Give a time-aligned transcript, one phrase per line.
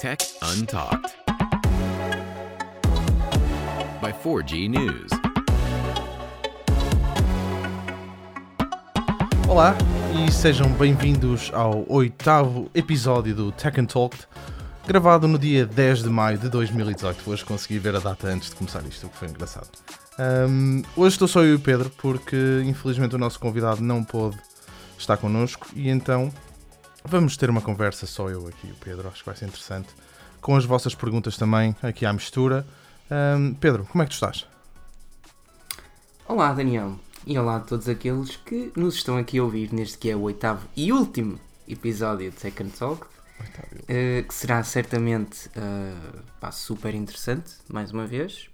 [0.00, 0.24] Tech
[0.56, 1.12] Untalked
[4.00, 5.10] by 4G News.
[9.48, 9.76] Olá
[10.14, 14.28] e sejam bem-vindos ao oitavo episódio do Tech and Talked,
[14.86, 17.28] gravado no dia 10 de maio de 2018.
[17.28, 19.68] Hoje consegui ver a data antes de começar isto, o que foi engraçado.
[20.48, 24.38] Um, hoje estou só eu e o Pedro, porque infelizmente o nosso convidado não pôde
[24.96, 26.32] estar connosco e então
[27.04, 29.88] vamos ter uma conversa só eu aqui o Pedro, acho que vai ser interessante.
[30.40, 32.66] Com as vossas perguntas também aqui à mistura.
[33.10, 34.46] Um, Pedro, como é que tu estás?
[36.26, 36.98] Olá, Daniel.
[37.26, 40.22] E olá a todos aqueles que nos estão aqui a ouvir neste que é o
[40.22, 47.54] oitavo e último episódio de Second Talk, uh, que será certamente uh, pá, super interessante,
[47.68, 48.48] mais uma vez.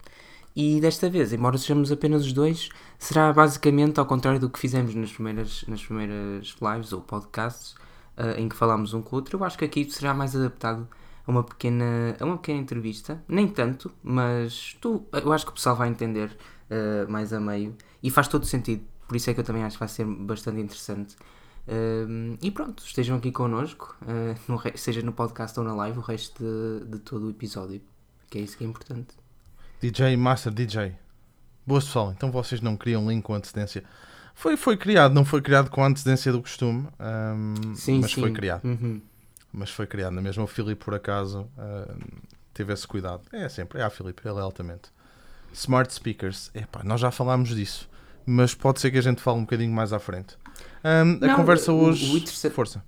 [0.56, 2.68] E desta vez, embora sejamos apenas os dois,
[2.98, 7.74] será basicamente ao contrário do que fizemos nas primeiras, nas primeiras lives ou podcasts,
[8.18, 9.38] uh, em que falámos um com o outro.
[9.38, 10.88] Eu acho que aqui será mais adaptado
[11.26, 13.22] a uma pequena, a uma pequena entrevista.
[13.28, 16.36] Nem tanto, mas tu, eu acho que o pessoal vai entender
[16.70, 18.84] uh, mais a meio e faz todo sentido.
[19.06, 21.16] Por isso é que eu também acho que vai ser bastante interessante.
[21.66, 23.96] Uh, e pronto, estejam aqui connosco,
[24.48, 27.80] no seja no podcast ou na live, o resto de, de, todo o episódio,
[28.30, 29.14] que é isso que é importante.
[29.80, 30.96] DJ Master DJ.
[31.66, 33.82] Boas pessoal, então vocês não criam link com antecedência.
[34.34, 38.20] Foi, foi criado, não foi criado com antecedência do costume, um, sim, mas sim.
[38.20, 38.64] foi criado.
[38.64, 39.00] Uhum.
[39.52, 40.42] Mas foi criado, na mesma.
[40.42, 41.96] O Filipe, por acaso, uh,
[42.52, 43.22] teve esse cuidado.
[43.32, 44.90] É sempre, é a Filipe, ele é altamente.
[45.52, 47.88] Smart speakers, epá, nós já falámos disso,
[48.26, 50.36] mas pode ser que a gente fale um bocadinho mais à frente.
[50.84, 52.04] Um, a Não, conversa o- hoje.
[52.44, 52.84] o Força.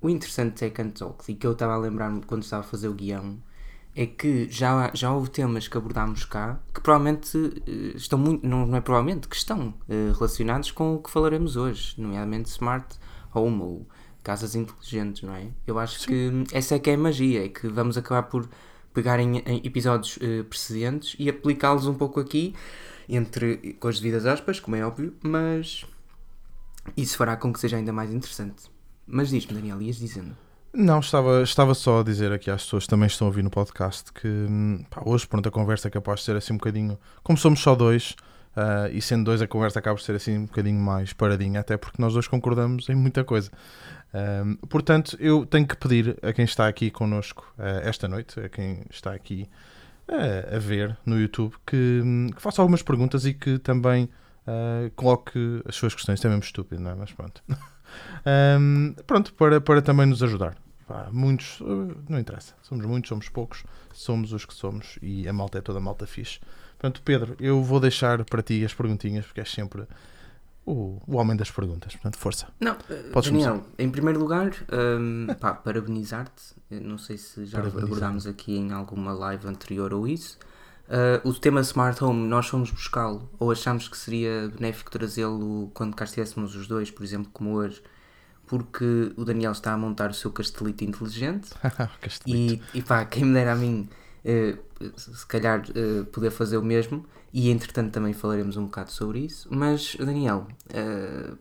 [0.00, 3.38] O interessante Talk, e que eu estava a lembrar-me quando estava a fazer o guião,
[3.94, 7.36] é que já, já houve temas que abordámos cá que provavelmente
[7.66, 11.56] eh, estão muito, não, não é provavelmente, que estão eh, relacionados com o que falaremos
[11.56, 12.96] hoje, nomeadamente Smart
[13.34, 13.88] Home ou
[14.22, 15.48] casas inteligentes, não é?
[15.66, 18.48] Eu acho que essa é que é a magia, é que vamos acabar por
[18.92, 22.54] pegar em, em episódios eh, precedentes e aplicá-los um pouco aqui,
[23.08, 25.84] entre, com as devidas aspas, como é óbvio, mas
[26.96, 28.64] isso fará com que seja ainda mais interessante.
[29.06, 30.36] Mas diz-me, Daniel, ias dizendo.
[30.72, 33.50] Não, estava, estava só a dizer aqui às pessoas que também estão a ouvir no
[33.50, 34.46] podcast que
[34.90, 36.98] pá, hoje, pronto, a conversa é capaz de ser assim um bocadinho.
[37.22, 38.14] Como somos só dois,
[38.54, 41.76] ah, e sendo dois, a conversa acaba por ser assim um bocadinho mais paradinha, até
[41.76, 43.50] porque nós dois concordamos em muita coisa.
[44.12, 48.48] Ahm, portanto, eu tenho que pedir a quem está aqui connosco ah, esta noite, a
[48.48, 49.48] quem está aqui
[50.08, 52.02] ah, a ver no YouTube, que,
[52.34, 54.08] que faça algumas perguntas e que também
[54.46, 56.16] ah, coloque as suas questões.
[56.16, 56.94] Isto é mesmo estúpido, não é?
[56.94, 57.42] Mas pronto.
[58.24, 60.56] Ahm, pronto, para, para também nos ajudar.
[60.86, 62.54] Pá, muitos, uh, não interessa.
[62.62, 63.62] Somos muitos, somos poucos,
[63.92, 66.40] somos os que somos e a malta é toda malta fixe.
[66.78, 69.86] Portanto, Pedro, eu vou deixar para ti as perguntinhas porque és sempre
[70.64, 71.92] o, o homem das perguntas.
[71.92, 72.48] Portanto, força.
[72.60, 76.54] Não, eh, Podes Daniel, em primeiro lugar, hum, pá, parabenizar-te.
[76.70, 80.38] Não sei se já abordámos aqui em alguma live anterior ou isso.
[80.88, 85.94] Uh, o tema Smart Home, nós fomos buscá-lo ou achamos que seria benéfico trazê-lo quando
[85.94, 87.82] cá estivéssemos os dois, por exemplo, como hoje,
[88.46, 91.50] porque o Daniel está a montar o seu castelito inteligente
[92.00, 92.64] Castelito.
[92.74, 93.86] e, e pá, quem me dera a mim,
[94.24, 94.56] eh,
[94.96, 97.04] se calhar, eh, poder fazer o mesmo.
[97.30, 99.46] E entretanto também falaremos um bocado sobre isso.
[99.50, 100.46] Mas, Daniel,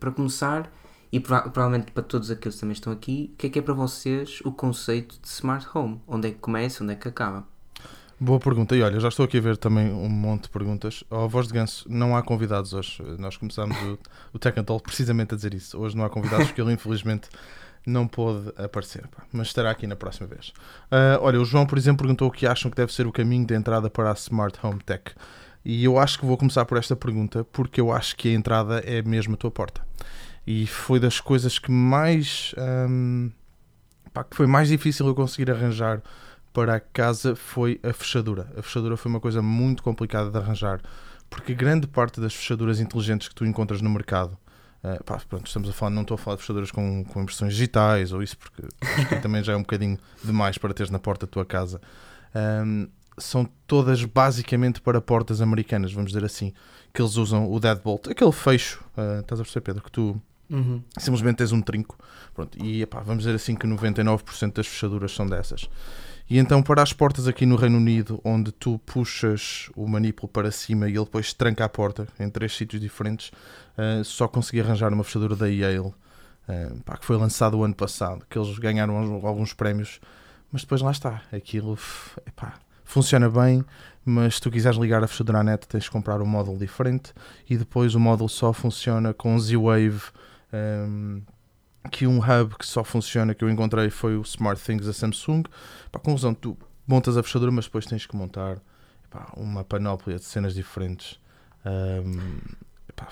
[0.02, 0.69] para começar,
[1.09, 3.62] e prova- provavelmente para todos aqueles que também estão aqui, o que é que é
[3.62, 6.02] para vocês o conceito de Smart Home?
[6.06, 7.47] Onde é que começa, onde é que acaba?
[8.19, 8.75] Boa pergunta.
[8.75, 11.03] E olha, já estou aqui a ver também um monte de perguntas.
[11.09, 13.03] Ó, voz de ganso, não há convidados hoje.
[13.19, 14.00] Nós começámos o,
[14.33, 15.78] o Tech and Talk precisamente a dizer isso.
[15.79, 17.29] Hoje não há convidados porque ele infelizmente
[17.85, 19.07] não pôde aparecer.
[19.07, 19.23] pá.
[19.31, 20.51] Mas estará aqui na próxima vez.
[20.89, 23.45] Ah, olha, o João, por exemplo, perguntou o que acham que deve ser o caminho
[23.45, 25.11] de entrada para a Smart Home Tech.
[25.63, 28.79] E eu acho que vou começar por esta pergunta porque eu acho que a entrada
[28.79, 29.81] é mesmo a tua porta.
[30.45, 32.55] E foi das coisas que mais.
[32.57, 33.29] ahm,
[34.11, 36.01] pá, que foi mais difícil eu conseguir arranjar
[36.57, 38.51] para a casa foi a fechadura.
[38.57, 40.81] A fechadura foi uma coisa muito complicada de arranjar,
[41.29, 44.35] porque grande parte das fechaduras inteligentes que tu encontras no mercado,
[44.84, 47.53] eh, pá, pronto, estamos a falar, não estou a falar de fechaduras com, com impressões
[47.53, 48.63] digitais ou isso, porque
[49.22, 51.79] também já é um bocadinho demais para teres na porta da tua casa.
[52.34, 52.87] Ahm,
[53.20, 56.55] são todas basicamente para portas americanas, vamos dizer assim,
[56.91, 60.20] que eles usam o deadbolt, aquele fecho, ah, estás a perceber, Pedro, que tu
[60.97, 61.97] simplesmente tens um trinco.
[62.34, 65.70] Pronto, e epá, vamos dizer assim que 99% das fechaduras são dessas.
[66.29, 70.52] E então, para as portas aqui no Reino Unido, onde tu puxas o manípulo para
[70.52, 73.32] cima e ele depois tranca a porta em três sítios diferentes,
[73.78, 75.94] ah, só consegui arranjar uma fechadura da Yale,
[76.50, 80.02] ah, pá, que foi lançado o ano passado, que eles ganharam alguns- prémios,
[80.52, 81.78] mas depois lá está, aquilo
[82.26, 83.64] epá, funciona bem,
[84.03, 87.14] mas se tu quiseres ligar a fechadura à net, tens de comprar um módulo diferente
[87.50, 90.02] e depois o módulo só funciona com Z-Wave.
[90.52, 91.22] ahm,
[91.87, 95.43] que um hub que só funciona que eu encontrei foi o Smart Things da Samsung.
[95.91, 98.59] Pá, conclusão, tu montas a fechadura, mas depois tens que montar
[99.09, 101.19] pá, uma panóplia de cenas diferentes.
[101.66, 102.39] Um,
[102.95, 103.07] pá,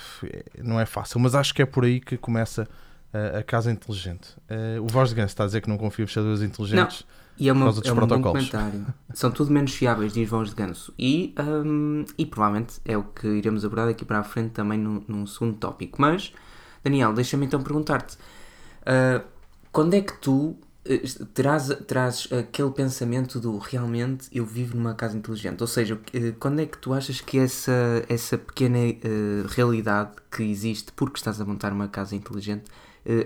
[0.64, 2.68] não é fácil, mas acho que é por aí que começa
[3.14, 4.36] a, a casa inteligente.
[4.50, 7.06] Uh, o Voz de Ganso está a dizer que não confia em fechaduras inteligentes.
[7.08, 7.26] Não.
[7.38, 8.86] E é, uma, é um bom comentário.
[9.14, 10.94] São tudo menos fiáveis, diz Voz de Ganso.
[10.98, 15.04] E, um, e provavelmente é o que iremos abordar aqui para a frente também num,
[15.06, 16.02] num segundo tópico.
[16.02, 16.34] Mas,
[16.84, 18.18] Daniel, deixa-me então perguntar-te.
[18.86, 19.26] Uh,
[19.72, 20.56] quando é que tu
[20.86, 21.02] eh,
[21.34, 25.60] traz, traz aquele pensamento do realmente eu vivo numa casa inteligente.
[25.62, 30.44] Ou seja, eh, quando é que tu achas que essa, essa pequena uh, realidade que
[30.44, 32.66] existe porque estás a montar uma casa inteligente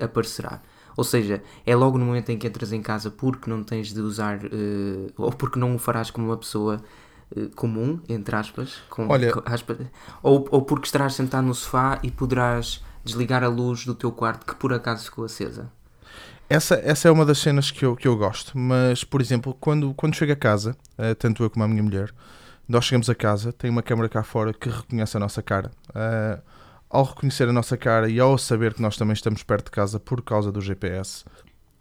[0.02, 0.62] aparecerá?
[0.98, 4.02] Ou seja, é logo no momento em que entras em casa porque não tens de
[4.02, 4.40] usar,
[5.18, 6.82] ou porque não o farás como uma pessoa
[7.56, 9.32] comum, entre aspas, com, Olha...
[9.32, 9.78] com aspas,
[10.22, 14.46] ou, ou porque estarás sentado no sofá e poderás desligar a luz do teu quarto
[14.46, 15.72] que por acaso ficou acesa.
[16.50, 19.94] Essa, essa é uma das cenas que eu, que eu gosto, mas, por exemplo, quando,
[19.94, 22.12] quando chego a casa, uh, tanto eu como a minha mulher,
[22.68, 25.70] nós chegamos a casa, tem uma câmera cá fora que reconhece a nossa cara.
[25.90, 26.42] Uh,
[26.90, 30.00] ao reconhecer a nossa cara e ao saber que nós também estamos perto de casa
[30.00, 31.24] por causa do GPS,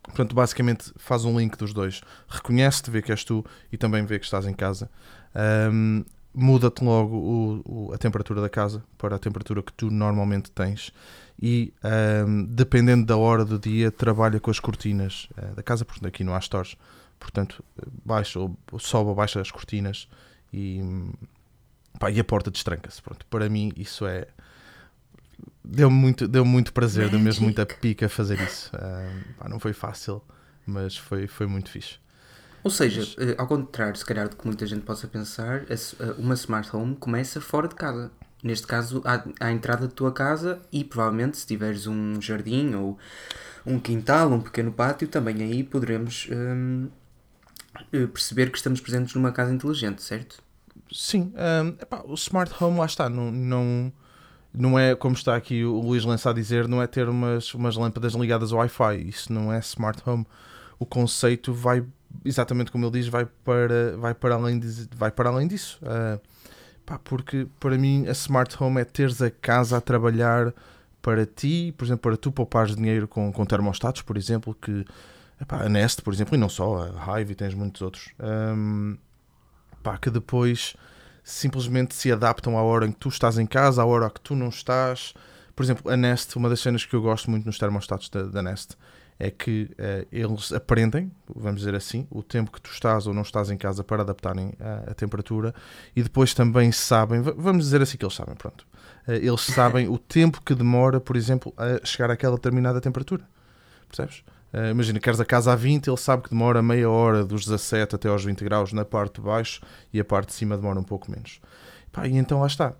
[0.02, 2.02] portanto, basicamente faz um link dos dois.
[2.28, 3.42] Reconhece-te, vê que és tu
[3.72, 4.90] e também vê que estás em casa.
[5.72, 6.04] Um,
[6.34, 10.92] muda-te logo o, o, a temperatura da casa para a temperatura que tu normalmente tens
[11.40, 11.72] e
[12.26, 16.24] um, dependendo da hora do dia trabalha com as cortinas uh, da casa, porque aqui
[16.24, 16.76] não há stores,
[17.18, 17.64] portanto
[18.04, 20.08] baixa ou sobe ou baixa as cortinas
[20.52, 20.80] e,
[21.98, 23.00] pá, e a porta destranca-se.
[23.02, 24.26] Pronto, para mim isso é
[25.64, 28.70] deu muito, deu muito prazer, deu mesmo muita pica fazer isso.
[28.74, 30.22] Uh, pá, não foi fácil,
[30.66, 31.98] mas foi, foi muito fixe.
[32.62, 33.28] Ou seja, mas...
[33.28, 35.64] Eh, ao contrário, se calhar, do que muita gente possa pensar,
[36.18, 38.10] uma smart home começa fora de casa
[38.42, 42.98] neste caso, à, à, entrada da tua casa e provavelmente se tiveres um jardim ou
[43.66, 46.88] um quintal, um pequeno pátio, também aí poderemos hum,
[47.92, 50.42] eh, perceber que estamos presentes numa casa inteligente, certo?
[50.90, 53.92] Sim, um, epá, o smart home lá está, não, não,
[54.54, 57.76] não é como está aqui o Luís Lença a dizer, não é ter umas, umas
[57.76, 60.26] lâmpadas ligadas ao Wi-Fi, isso não é smart home.
[60.78, 61.84] O conceito vai,
[62.24, 65.78] exatamente como ele diz, vai para, vai para, além, de, vai para além disso.
[65.82, 66.20] Uh,
[66.88, 70.54] Pá, porque para mim a smart home é teres a casa a trabalhar
[71.02, 74.86] para ti, por exemplo, para tu poupares dinheiro com, com termostatos, por exemplo, que
[75.38, 78.96] epá, a Nest, por exemplo, e não só, a Hive e tens muitos outros, um,
[79.82, 80.76] pá, que depois
[81.22, 84.34] simplesmente se adaptam à hora em que tu estás em casa, à hora que tu
[84.34, 85.12] não estás.
[85.54, 88.42] Por exemplo, a Nest, uma das cenas que eu gosto muito nos termostatos da, da
[88.42, 88.78] Nest
[89.18, 93.22] é que uh, eles aprendem, vamos dizer assim, o tempo que tu estás ou não
[93.22, 95.52] estás em casa para adaptarem a, a temperatura
[95.94, 98.64] e depois também sabem, vamos dizer assim que eles sabem, pronto,
[99.08, 103.28] uh, eles sabem o tempo que demora, por exemplo, a chegar àquela determinada temperatura.
[103.88, 104.22] Percebes?
[104.52, 107.96] Uh, imagina, queres a casa a 20, ele sabe que demora meia hora dos 17
[107.96, 109.60] até aos 20 graus na parte de baixo
[109.92, 111.40] e a parte de cima demora um pouco menos.
[111.90, 112.72] Pá, e então lá está.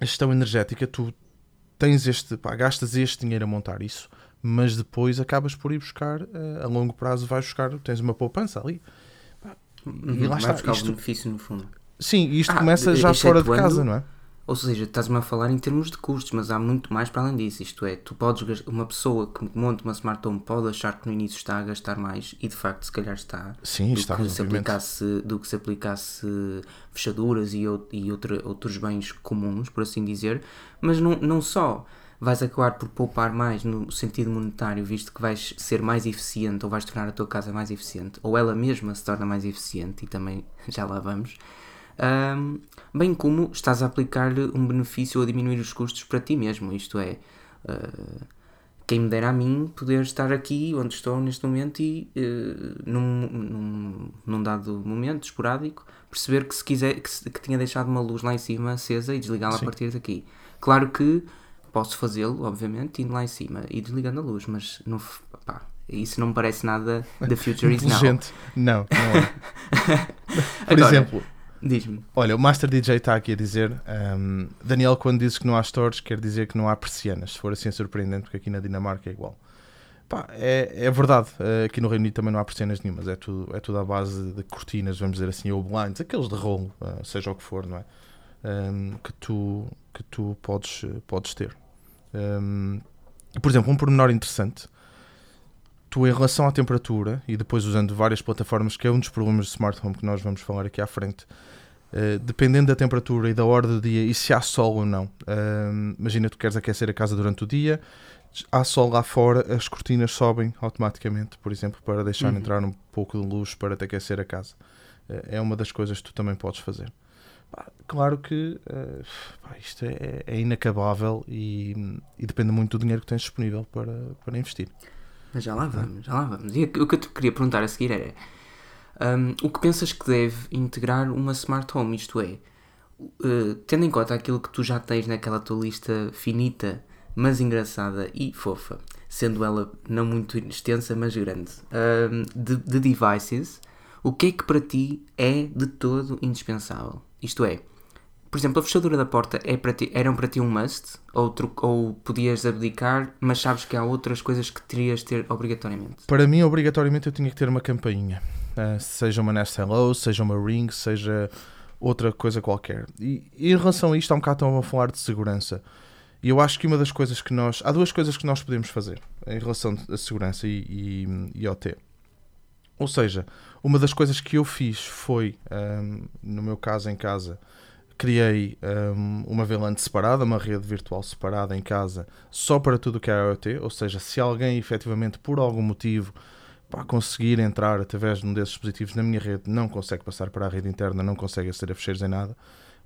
[0.00, 1.12] A gestão energética, tu
[1.78, 4.08] tens este, pá, gastas este dinheiro a montar isso
[4.46, 6.28] mas depois acabas por ir buscar, uh,
[6.62, 8.80] a longo prazo vais buscar, tens uma poupança ali.
[9.84, 10.52] Uhum, e lá está.
[10.52, 10.86] Buscar isto...
[10.86, 11.68] benefício no fundo.
[11.98, 14.04] Sim, isto ah, começa já fora de casa, não é?
[14.46, 17.36] Ou seja, estás-me a falar em termos de custos, mas há muito mais para além
[17.36, 17.64] disso.
[17.64, 21.12] Isto é, tu podes uma pessoa que monta uma smart home pode achar que no
[21.12, 23.56] início está a gastar mais e de facto se calhar está.
[23.64, 24.14] Sim, do está.
[24.14, 26.26] Que se aplicasse, do que se aplicasse
[26.92, 30.42] fechaduras e, e outra, outros bens comuns, por assim dizer.
[30.80, 31.84] Mas não, não só
[32.20, 36.70] vais acabar por poupar mais no sentido monetário, visto que vais ser mais eficiente ou
[36.70, 40.08] vais tornar a tua casa mais eficiente, ou ela mesma se torna mais eficiente, e
[40.08, 41.36] também já lá vamos.
[41.98, 42.60] Um,
[42.92, 46.72] bem como estás a aplicar-lhe um benefício ou a diminuir os custos para ti mesmo,
[46.72, 47.18] isto é,
[47.64, 48.26] uh,
[48.86, 53.28] quem me dera a mim poder estar aqui onde estou neste momento e uh, num,
[53.28, 58.00] num, num, dado momento esporádico perceber que se quiser que, se, que tinha deixado uma
[58.00, 60.24] luz lá em cima acesa e desligá-la a partir daqui.
[60.60, 61.24] Claro que
[61.76, 64.98] posso fazê-lo, obviamente, indo lá em cima e desligando a luz, mas não,
[65.44, 68.00] pá, isso não me parece nada The Future is Now.
[68.56, 70.06] Não, não é.
[70.64, 71.22] Por Agora, exemplo,
[71.60, 72.02] diz-me.
[72.14, 73.78] Olha, o Master DJ está aqui a dizer:
[74.16, 77.32] um, Daniel, quando diz que não há stores, quer dizer que não há persianas.
[77.32, 79.38] Se for assim é surpreendente, porque aqui na Dinamarca é igual.
[80.08, 83.16] Pá, é, é verdade, eh, aqui no Reino Unido também não há persianas nenhumas, é
[83.16, 86.72] tudo, é tudo à base de cortinas, vamos dizer assim, ou blinds, aqueles de rolo,
[86.80, 87.84] eh, seja o que for, não é?
[88.44, 91.56] Um, que tu, que tu podes, podes ter.
[92.16, 92.80] Um,
[93.40, 94.68] por exemplo, um pormenor interessante.
[95.90, 99.46] Tu, em relação à temperatura, e depois usando várias plataformas, que é um dos problemas
[99.46, 101.26] de smart home que nós vamos falar aqui à frente,
[101.92, 105.04] Uh, dependendo da temperatura e da hora do dia e se há sol ou não.
[105.22, 107.80] Uh, imagina tu queres aquecer a casa durante o dia,
[108.50, 112.38] há sol lá fora, as cortinas sobem automaticamente, por exemplo, para deixar Uhum.
[112.38, 114.54] entrar um pouco de luz para te aquecer a casa.
[115.08, 116.92] Uh, é uma das coisas que tu também podes fazer.
[117.88, 119.04] Claro que uh,
[119.42, 123.92] pá, isto é, é inacabável e, e depende muito do dinheiro que tens disponível para,
[124.24, 124.68] para investir.
[125.32, 126.56] Mas já lá vamos, já lá vamos.
[126.56, 128.14] E o que eu te queria perguntar a seguir era:
[129.16, 131.94] hum, o que pensas que deve integrar uma smart home?
[131.94, 132.38] Isto é,
[132.98, 136.84] uh, tendo em conta aquilo que tu já tens naquela tua lista finita,
[137.14, 141.52] mas engraçada e fofa, sendo ela não muito extensa, mas grande,
[142.10, 143.60] hum, de, de devices,
[144.02, 147.05] o que é que para ti é de todo indispensável?
[147.22, 147.60] Isto é,
[148.30, 150.98] por exemplo, a fechadura da porta é para ti, eram para ti um must?
[151.14, 155.26] Ou, tro- ou podias abdicar, mas sabes que há outras coisas que terias de ter
[155.28, 156.04] obrigatoriamente?
[156.06, 158.22] Para mim, obrigatoriamente, eu tinha que ter uma campainha.
[158.52, 161.30] Uh, seja uma Nest Hello, seja uma Ring, seja
[161.80, 162.86] outra coisa qualquer.
[163.00, 165.62] E, e em relação a isto, há um bocado estão a falar de segurança.
[166.22, 167.62] E eu acho que uma das coisas que nós.
[167.64, 171.76] Há duas coisas que nós podemos fazer em relação a segurança e, e, e OT.
[172.78, 173.26] Ou seja,
[173.62, 177.38] uma das coisas que eu fiz foi, um, no meu caso em casa,
[177.98, 178.58] criei
[178.94, 183.10] um, uma VLAN separada, uma rede virtual separada em casa, só para tudo o que
[183.10, 183.58] é IoT.
[183.60, 186.12] Ou seja, se alguém efetivamente, por algum motivo,
[186.70, 190.46] pá, conseguir entrar através de um desses dispositivos na minha rede, não consegue passar para
[190.46, 192.36] a rede interna, não consegue aceder a fecheiros em nada.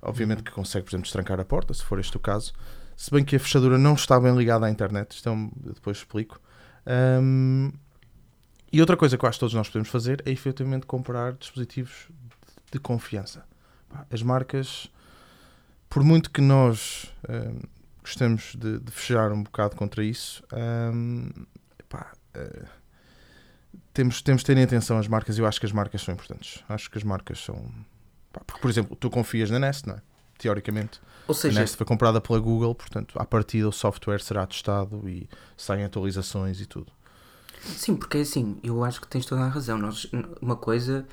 [0.01, 2.53] Obviamente que consegue, por exemplo, destrancar a porta, se for este o caso.
[2.95, 6.39] Se bem que a fechadura não está bem ligada à internet, isto eu depois explico.
[6.87, 7.71] Um,
[8.71, 12.07] e outra coisa que eu acho que todos nós podemos fazer é efetivamente comprar dispositivos
[12.71, 13.43] de, confiança.
[14.09, 14.89] As marcas,
[15.89, 17.59] por muito que nós hum,
[18.01, 21.29] gostemos de, de fechar um bocado contra isso, hum,
[21.89, 22.65] pá, eh,
[23.93, 26.63] temos, temos de ter em atenção as marcas eu acho que as marcas são importantes.
[26.69, 27.55] Acho que as marcas são.
[28.31, 30.01] pá, porque, por exemplo, tu confias na Nest, não é?
[30.37, 31.01] Teoricamente.
[31.27, 35.07] Ou A seja, Nest foi comprada pela Google, portanto, à partida o software será testado
[35.09, 36.91] e saem atualizações e tudo.
[37.63, 39.77] Sim, porque é assim, eu acho que tens toda a razão.
[39.77, 40.07] Nós,
[40.41, 41.05] uma coisa,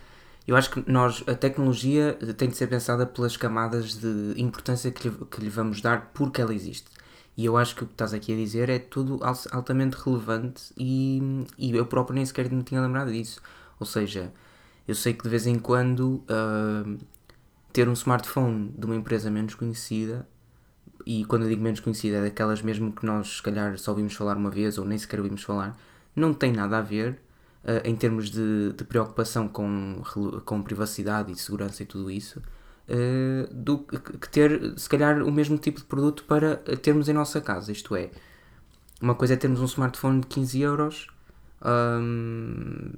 [0.47, 5.09] eu acho que nós, a tecnologia tem de ser pensada pelas camadas de importância que
[5.09, 6.91] lhe, que lhe vamos dar porque ela existe.
[7.37, 10.73] E eu acho que o que estás aqui a dizer é tudo al- altamente relevante
[10.77, 11.21] e,
[11.57, 13.41] e eu próprio nem sequer me tinha lembrado disso.
[13.79, 14.33] Ou seja,
[14.89, 16.85] eu sei que de vez em quando ah,
[17.73, 20.27] ter um smartphone de uma empresa menos conhecida
[21.07, 24.15] e quando eu digo menos conhecida é daquelas mesmo que nós se calhar só ouvimos
[24.15, 25.77] falar uma vez ou nem sequer ouvimos falar,
[26.19, 27.19] não tem nada a ver
[27.65, 30.03] eh, em termos de, de preocupação com,
[30.45, 32.41] com privacidade e segurança e tudo isso,
[32.89, 37.13] eh, do que ter se calhar o mesmo tipo de produto para eh, termos em
[37.13, 37.71] nossa casa.
[37.73, 38.11] Isto é,
[39.01, 41.09] uma coisa é termos um smartphone de 15 euros
[41.65, 42.93] hum,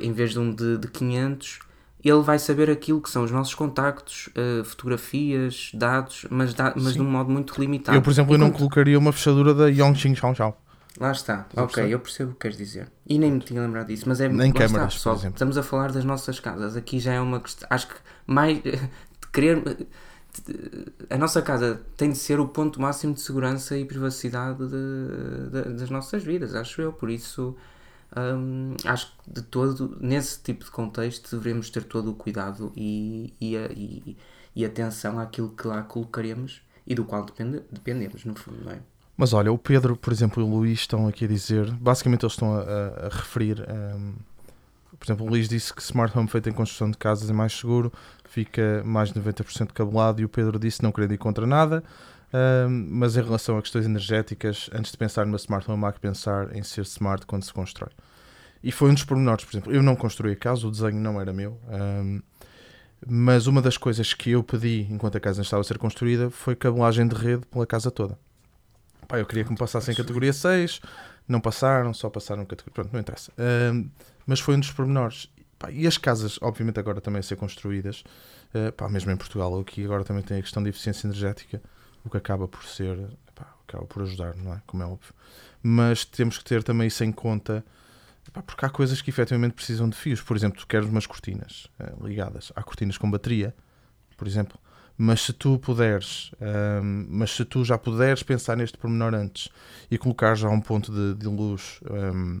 [0.00, 1.60] em vez de um de, de 500
[2.04, 4.28] ele vai saber aquilo que são os nossos contactos,
[4.64, 7.98] fotografias, dados, mas, da- mas de um modo muito limitado.
[7.98, 10.62] eu, por exemplo, eu não colocaria uma fechadura da Yongqing Xiao Xiao.
[10.98, 12.90] Lá está, a ok, eu percebo o que queres dizer.
[13.06, 15.36] E nem me tinha lembrado disso, mas é Nem lá está, câmaras, por exemplo.
[15.36, 16.76] Estamos a falar das nossas casas.
[16.76, 17.68] Aqui já é uma questão.
[17.70, 17.94] Acho que
[18.26, 18.58] mais.
[18.62, 19.86] de querer.
[21.10, 25.74] a nossa casa tem de ser o ponto máximo de segurança e privacidade de- de-
[25.74, 26.92] das nossas vidas, acho eu.
[26.92, 27.56] Por isso,
[28.16, 33.34] hum, acho que de todo, nesse tipo de contexto, devemos ter todo o cuidado e,
[33.40, 34.16] e, e-
[34.54, 38.78] e atenção àquilo que lá colocaremos e do qual depende, dependemos, no fundo, não é?
[39.18, 42.34] Mas olha, o Pedro, por exemplo, e o Luís estão aqui a dizer, basicamente eles
[42.34, 44.14] estão a, a- referir, um,
[44.98, 47.52] por exemplo, o Luís disse que smart home feito em construção de casas é mais
[47.52, 47.92] seguro,
[48.28, 51.84] fica mais de 90% cabelado e o Pedro disse não querendo ir contra nada,
[52.68, 56.00] um, mas em relação a questões energéticas, antes de pensar numa smart home há que
[56.00, 57.90] pensar em ser smart quando se constrói.
[58.62, 61.20] E foi um dos pormenores, por exemplo, eu não construí a casa, o desenho não
[61.20, 62.20] era meu, um,
[63.08, 66.56] mas uma das coisas que eu pedi enquanto a casa estava a ser construída foi
[66.56, 68.18] cabelagem de rede pela casa toda.
[69.08, 70.80] Pá, eu queria que me passassem em categoria 6,
[71.26, 72.74] não passaram, só passaram categoria.
[72.74, 73.32] Pronto, não interessa.
[73.38, 73.88] Ahm,
[74.26, 75.30] mas foi um dos pormenores.
[75.58, 78.04] Pá, e as casas, obviamente, agora também a ser construídas,
[78.54, 81.60] eh, pá, mesmo em Portugal, aqui agora também tem a questão de eficiência energética,
[82.04, 82.96] o que acaba por ser,
[83.34, 84.62] pá, acaba por ajudar, não é?
[84.66, 85.12] Como é óbvio.
[85.62, 87.64] Mas temos que ter também isso em conta,
[88.32, 90.20] pá, porque há coisas que efetivamente precisam de fios.
[90.20, 92.52] Por exemplo, tu queres umas cortinas eh, ligadas.
[92.54, 93.54] Há cortinas com bateria,
[94.16, 94.58] por exemplo.
[95.00, 99.48] Mas se tu puderes, ahm, mas se tu já puderes pensar neste pormenor antes
[99.88, 102.40] e colocar já um ponto de, de luz ahm,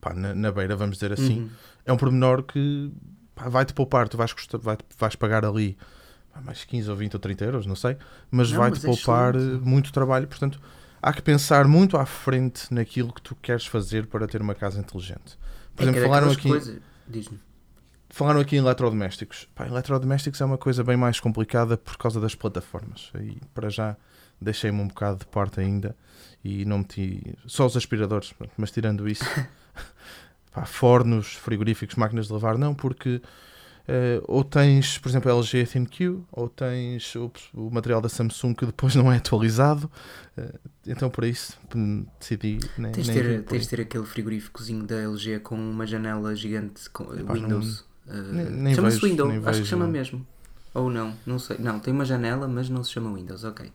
[0.00, 1.48] pá, na, na beira, vamos dizer assim, Uhum.
[1.86, 2.92] é um pormenor que
[3.34, 5.78] pá, vai-te poupar, tu vais, custar, vai, vais pagar ali
[6.32, 7.96] pá, mais 15 ou 20 ou 30 euros, não sei,
[8.30, 10.60] mas vai-te é poupar eh, muito trabalho, portanto
[11.00, 14.78] há que pensar muito à frente naquilo que tu queres fazer para ter uma casa
[14.78, 15.38] inteligente.
[15.74, 16.48] Por É exemplo, é falaram aqui...
[16.48, 17.38] coisas- Diz-me.
[18.16, 19.46] Falaram aqui em eletrodomésticos.
[19.54, 23.12] Pá, eletrodomésticos é uma coisa bem mais complicada por causa das plataformas.
[23.20, 23.94] E para já
[24.40, 25.94] deixei-me um bocado de parte ainda
[26.42, 29.24] e não meti só os aspiradores, mas tirando isso,
[30.50, 33.20] pá, fornos, frigoríficos, máquinas de lavar, não, porque
[33.86, 38.54] eh, ou tens, por exemplo, a LG ThinQ, ou tens o, o material da Samsung
[38.54, 39.90] que depois não é atualizado.
[40.38, 40.54] Eh,
[40.86, 41.58] então, por isso,
[42.18, 46.34] decidi nem, Tens de nem ter, tens ter aquele frigoríficozinho da LG com uma janela
[46.34, 47.84] gigante com Epá, Windows.
[48.08, 49.64] Uh, nem Chama-se Windows, acho que vejo.
[49.66, 50.26] chama mesmo.
[50.74, 51.56] Ou não, não sei.
[51.58, 53.70] Não, tem uma janela, mas não se chama Windows, ok.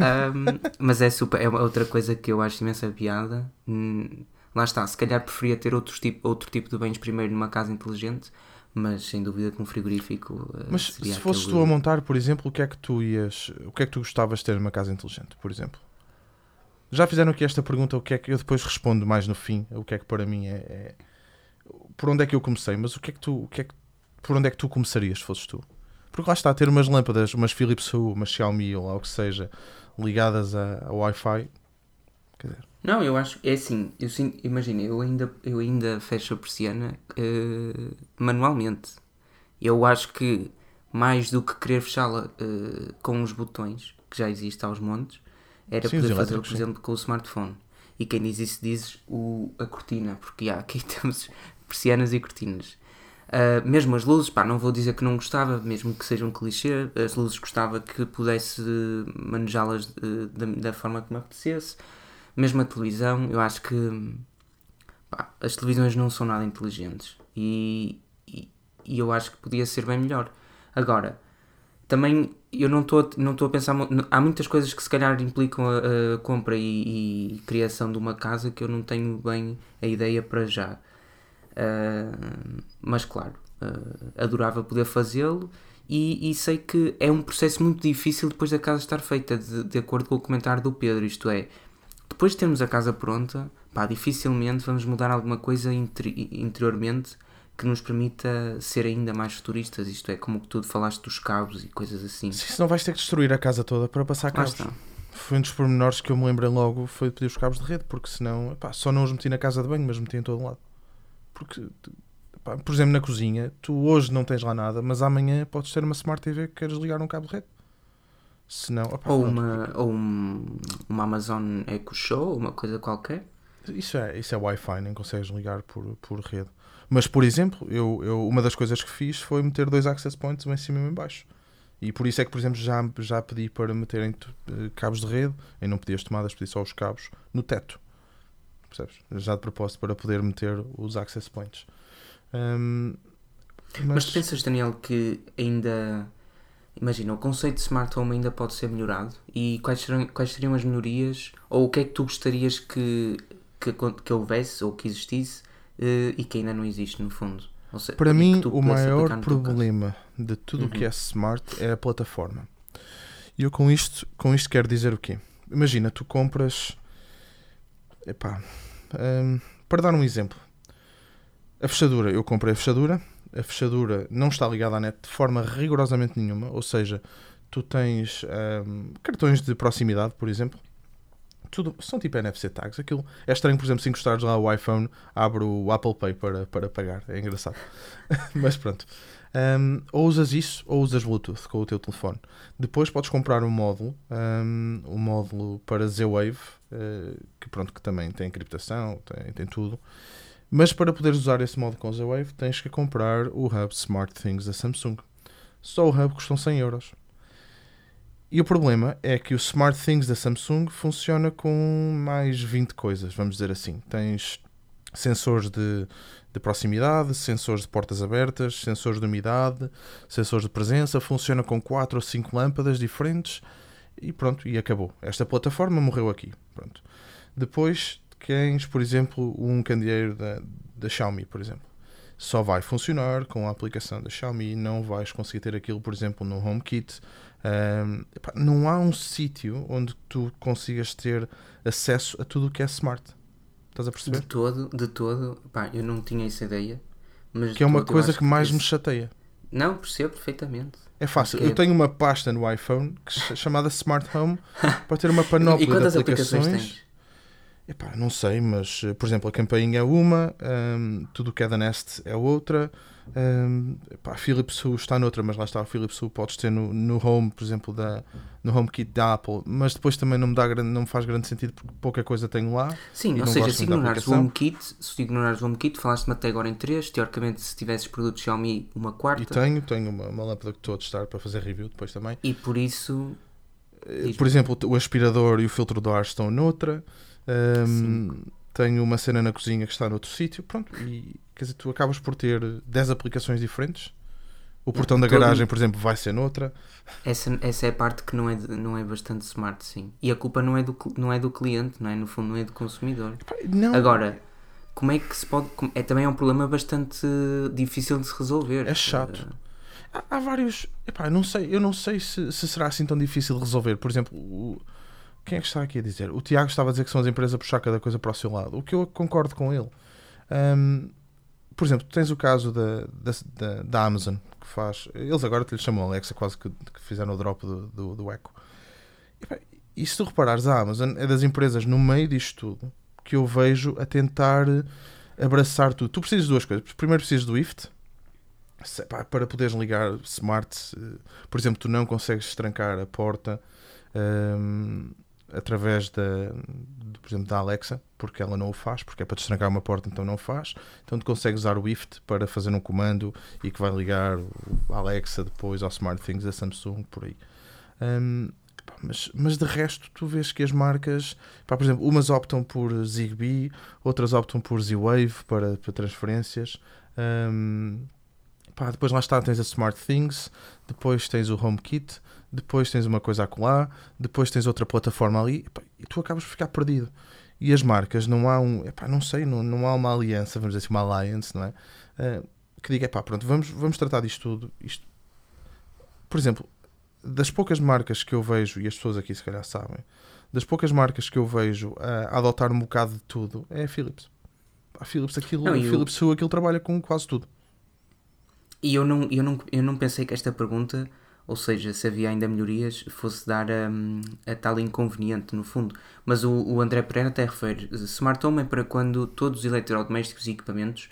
[0.00, 3.50] Um, mas é super, é outra coisa que eu acho imensa piada.
[3.66, 7.48] Hum, lá está, se calhar preferia ter outros tipo, outro tipo de bens primeiro numa
[7.48, 8.30] casa inteligente,
[8.72, 12.16] mas sem dúvida que um frigorífico uh, Mas se fosses aquele- tu a montar, por
[12.16, 13.50] exemplo, o que é que tu ias.
[13.66, 15.80] O que é que tu gostavas de ter numa casa inteligente, por exemplo?
[16.90, 19.66] Já fizeram aqui esta pergunta, o que é que eu depois respondo mais no fim,
[19.70, 20.94] o que é que para mim é, é-
[21.98, 23.64] por onde é que eu comecei, mas o que é que tu, o que é
[23.64, 23.74] que,
[24.22, 25.62] por onde é que tu começarias se fosses tu?
[26.12, 29.08] Porque lá está, ter umas lâmpadas, umas Philips Hue, umas Xiaomi ou lá o que
[29.08, 29.50] seja,
[29.98, 31.50] ligadas a, a Wi-Fi,
[32.38, 34.08] quer dizer, Não, eu acho, é assim, eu
[34.44, 38.92] imagina, eu ainda, eu ainda fecho a persiana eh, manualmente.
[39.60, 40.50] Eu acho que
[40.92, 45.20] mais do que querer fechá-la eh, com os botões, que já existe aos montes,
[45.70, 46.56] era Sim, poder fazer, elétricos, por sim.
[46.56, 47.56] exemplo, com o smartphone.
[47.98, 51.30] E quem diz isso diz o, a cortina, porque há, aqui temos
[51.68, 52.76] persianas e cortinas.
[53.30, 56.30] Ah, mesmo as luzes, pá, não vou dizer que não gostava, mesmo que seja um
[56.30, 58.62] clichê, as luzes gostava que pudesse
[59.14, 61.76] manejá-las eh, da, da forma que me apetecesse.
[62.36, 63.74] Mesmo a televisão, eu acho que
[65.10, 68.48] pá, as televisões não são nada inteligentes e, e,
[68.84, 70.30] e eu acho que podia ser bem melhor.
[70.74, 71.20] Agora,
[71.88, 73.74] também eu não estou não a pensar
[74.10, 78.14] há muitas coisas que se calhar implicam a, a compra e, e criação de uma
[78.14, 80.78] casa que eu não tenho bem a ideia para já
[81.56, 85.50] Uh, mas claro uh, adorava poder fazê-lo
[85.88, 89.64] e, e sei que é um processo muito difícil depois da casa estar feita de,
[89.64, 91.48] de acordo com o comentário do Pedro isto é,
[92.08, 97.16] depois de termos a casa pronta pá, dificilmente vamos mudar alguma coisa interi- interiormente
[97.56, 101.64] que nos permita ser ainda mais futuristas isto é, como que tu falaste dos cabos
[101.64, 104.32] e coisas assim se não vais ter que destruir a casa toda para passar Lá
[104.44, 104.52] cabos.
[104.52, 104.70] está.
[105.10, 107.82] Foi um dos pormenores que eu me lembrei logo, foi pedir os cabos de rede,
[107.88, 110.44] porque senão, epá, só não os meti na casa de banho, mas meti em todo
[110.44, 110.58] lado.
[111.38, 111.68] Porque,
[112.34, 115.84] epá, por exemplo, na cozinha, tu hoje não tens lá nada, mas amanhã podes ter
[115.84, 117.46] uma Smart TV que queres ligar um cabo de rede.
[118.48, 119.28] Se não, epá, ou, pronto.
[119.28, 120.46] uma, ou um,
[120.88, 123.24] uma Amazon Echo Show uma coisa qualquer
[123.68, 126.48] Isso é, isso é Wi-Fi, nem consegues ligar por, por rede.
[126.90, 130.46] Mas, por exemplo, eu, eu, uma das coisas que fiz foi meter dois access points,
[130.46, 131.26] um em cima e um em baixo.
[131.80, 134.12] E por isso é que, por exemplo, já, já pedi para meterem
[134.48, 137.78] eh, cabos de rede, e não pedi as tomadas, pedi só os cabos, no teto.
[138.68, 138.96] Percebes?
[139.16, 141.66] Já de propósito para poder meter os access points.
[142.34, 142.94] Hum,
[143.78, 146.06] Mas mas, tu pensas, Daniel, que ainda.
[146.80, 149.14] Imagina, o conceito de smart home ainda pode ser melhorado?
[149.34, 151.32] E quais, serão, quais seriam as melhorias?
[151.50, 153.16] Ou o que é que tu gostarias que,
[153.60, 153.72] que,
[154.04, 155.42] que houvesse ou que existisse
[155.78, 157.42] eh, e que ainda não existe, no fundo?
[157.72, 160.86] Ou se- para que mim, o maior problema de tudo o que Uhum.
[160.86, 162.46] é smart é a plataforma.
[163.36, 165.18] E eu com isto, com isto quero dizer o quê?
[165.50, 166.76] Imagina, tu compras.
[168.08, 168.42] Epá,
[168.98, 170.38] hum, para dar um exemplo,
[171.60, 173.00] a fechadura, eu comprei a fechadura,
[173.36, 177.02] a fechadura não está ligada à net de forma rigorosamente nenhuma, ou seja,
[177.50, 178.24] tu tens
[178.66, 180.58] hum, cartões de proximidade, por exemplo,
[181.50, 182.78] tudo, são tipo NFC tags.
[182.78, 186.46] Aquilo é estranho, por exemplo, se encostares lá o iPhone, abre o Apple Pay para,
[186.46, 187.02] para pagar.
[187.08, 187.56] É engraçado.
[188.34, 188.86] Mas pronto.
[189.38, 192.18] Um, ou usas isso ou usas Bluetooth com o teu telefone.
[192.58, 196.38] Depois podes comprar um módulo, um, um módulo para Z-Wave,
[196.72, 199.78] eh, que pronto, que também tem encriptação, tem, tem tudo.
[200.50, 204.46] Mas para poderes usar esse módulo com Z-Wave, tens que comprar o hub Smart Things
[204.46, 204.96] da Samsung.
[205.60, 206.92] Só o hub custam 100 euros.
[208.30, 213.14] E o problema é que o Smart Things da Samsung funciona com mais 20 coisas,
[213.14, 213.80] vamos dizer assim.
[213.88, 214.40] Tens
[214.98, 215.86] sensores de,
[216.32, 219.70] de proximidade, sensores de portas abertas, sensores de umidade,
[220.08, 223.40] sensores de presença, funciona com 4 ou 5 lâmpadas diferentes
[224.00, 224.92] e pronto, e acabou.
[225.00, 226.32] Esta plataforma morreu aqui.
[226.54, 226.82] Pronto.
[227.36, 230.42] Depois tens, por exemplo, um candeeiro da,
[230.76, 231.66] da Xiaomi, por exemplo.
[232.16, 236.26] Só vai funcionar com a aplicação da Xiaomi, não vais conseguir ter aquilo, por exemplo,
[236.26, 237.00] no HomeKit.
[237.44, 241.28] Um, não há um sítio onde tu consigas ter
[241.64, 243.16] acesso a tudo o que é smart.
[243.78, 244.20] Estás a perceber?
[244.20, 246.80] De todo, de todo, pá, eu não tinha essa ideia.
[247.32, 249.08] Mas Que é uma todo coisa acho que mais me chateia.
[249.52, 250.78] Não, percebo perfeitamente.
[250.98, 251.36] É fácil.
[251.36, 254.36] Acho que Eu tenho uma pasta no iPhone que chamada Smart Home
[254.88, 256.48] para ter uma panóplia e quantas de aplicações aplicações.
[256.48, 256.88] tens?
[257.68, 260.34] Epá, não sei, mas por exemplo, a campainha é uma,
[260.76, 262.72] hum, tudo o que é da Nest é outra,
[263.16, 266.50] Um, pá, a Philips Hue está noutra, mas lá está, a Philips Hue podes ter
[266.50, 268.02] no, no Home, por exemplo, da,
[268.42, 271.52] no HomeKit da Apple, mas depois também não me, dá, não me faz grande sentido
[271.52, 272.76] porque pouca coisa tenho lá.
[272.92, 274.14] Sim, ou seja, se ignorares o.
[274.14, 278.68] HomeKit, se ignorares o HomeKit, falaste-me até agora em 3, teoricamente se tivesses produtos Xiaomi,
[278.74, 279.22] uma quarta.
[279.22, 282.18] E tenho, tenho uma, uma lâmpada que estou a testar para fazer review depois também.
[282.22, 283.16] E por isso,
[283.86, 284.14] Diz-me.
[284.14, 286.84] Por exemplo, o aspirador e o filtro do ar estão noutra.
[287.26, 288.22] Um,
[288.62, 290.42] tenho uma cena na cozinha que está noutro sítio.
[290.42, 293.92] Pronto, e quer dizer, tu acabas por ter 10 aplicações diferentes.
[294.64, 296.52] O portão da todo- garagem, por exemplo, vai ser noutra.
[297.04, 299.92] essa, essa é a parte que não é, não é bastante smart, sim.
[300.02, 301.94] E a culpa não é, do, não é do cliente, não é?
[301.94, 303.16] No fundo, não é do consumidor.
[303.48, 304.20] Não, Agora,
[304.74, 305.48] como é que se pode.
[305.74, 307.06] É também é um problema bastante
[307.54, 308.66] difícil de se resolver.
[308.68, 309.26] É chato.
[309.30, 309.34] Eh,
[310.10, 310.66] há, há vários.
[310.86, 313.76] Epá, eu não sei, eu não sei se, se será assim tão difícil de resolver.
[313.76, 314.60] Por exemplo, o-
[315.28, 316.10] quem é que está aqui a dizer?
[316.10, 318.14] O Tiago estava a dizer que são as empresas a puxar cada coisa para o
[318.14, 318.56] seu lado.
[318.56, 319.68] O que eu concordo com ele.
[320.30, 320.90] Hum,
[321.54, 322.86] por exemplo, tens o caso da,
[323.34, 324.88] da, da, Amazon, que faz.
[324.94, 328.12] Eles agora te lhe chamam Alexa, quase que, que fizeram o drop do, do, do
[328.12, 328.30] Echo.
[329.20, 329.38] Epá,
[329.76, 332.72] E se tu reparares, a Amazon é das empresas no meio disto tudo
[333.04, 334.46] que eu vejo a tentar
[335.18, 335.88] abraçar tudo.
[335.88, 336.72] Tu precisas de duas coisas.
[336.74, 337.70] Primeiro precisas do IFT,
[338.88, 340.98] para poderes ligar smart, eh,
[341.30, 343.40] por exemplo, tu não consegues estrancar a porta
[343.94, 344.90] ehm,
[345.32, 346.30] através da,
[346.84, 349.60] de, por exemplo, da Alexa, porque ela não o faz, porque é para destrancar uma
[349.60, 350.54] porta, então não faz.
[350.84, 354.74] Então tu consegues usar o IFT para fazer um comando e que vai ligar o
[354.74, 357.16] Alexa depois ao SmartThings da Samsung, por aí.
[358.68, 362.44] Pá, mas, mas de resto, tu vês que as marcas, pá, por exemplo, umas optam
[362.44, 363.50] por Zigbee,
[363.82, 366.60] outras optam por Z-Wave para, para transferências.
[366.96, 367.80] Ehm,
[368.58, 370.32] Pá, depois lá está, tens a SmartThings,
[370.66, 372.00] depois tens o HomeKit,
[372.32, 376.30] depois tens uma coisa acolá, depois tens outra plataforma ali, epá, e tu acabas por
[376.30, 376.90] ficar perdido.
[377.40, 380.56] E as marcas, não há um, epá, não sei, não, não há uma aliança, vamos
[380.56, 381.54] dizer assim, uma alliance, não é?
[382.00, 382.22] Eh,
[382.60, 384.52] que diga, epá, pronto, vamos, vamos tratar disto tudo.
[384.60, 384.84] Isto.
[386.10, 386.44] Por exemplo,
[387.04, 389.78] das poucas marcas que eu vejo, e as pessoas aqui se calhar sabem,
[390.32, 393.68] das poucas marcas que eu vejo a, a adotar um bocado de tudo, é a
[393.68, 394.10] Philips.
[394.80, 397.28] A Philips, aquilo, Não, a o- Philips Hue, aquilo trabalha com quase tudo.
[398.62, 400.88] E eu não, eu, não, eu não pensei que esta pergunta,
[401.26, 405.74] ou seja, se havia ainda melhorias, fosse dar hum, a tal inconveniente, no fundo.
[406.04, 410.26] Mas o, o André Pereira até refere: Smart Home é para quando todos os eletrodomésticos
[410.26, 410.88] e equipamentos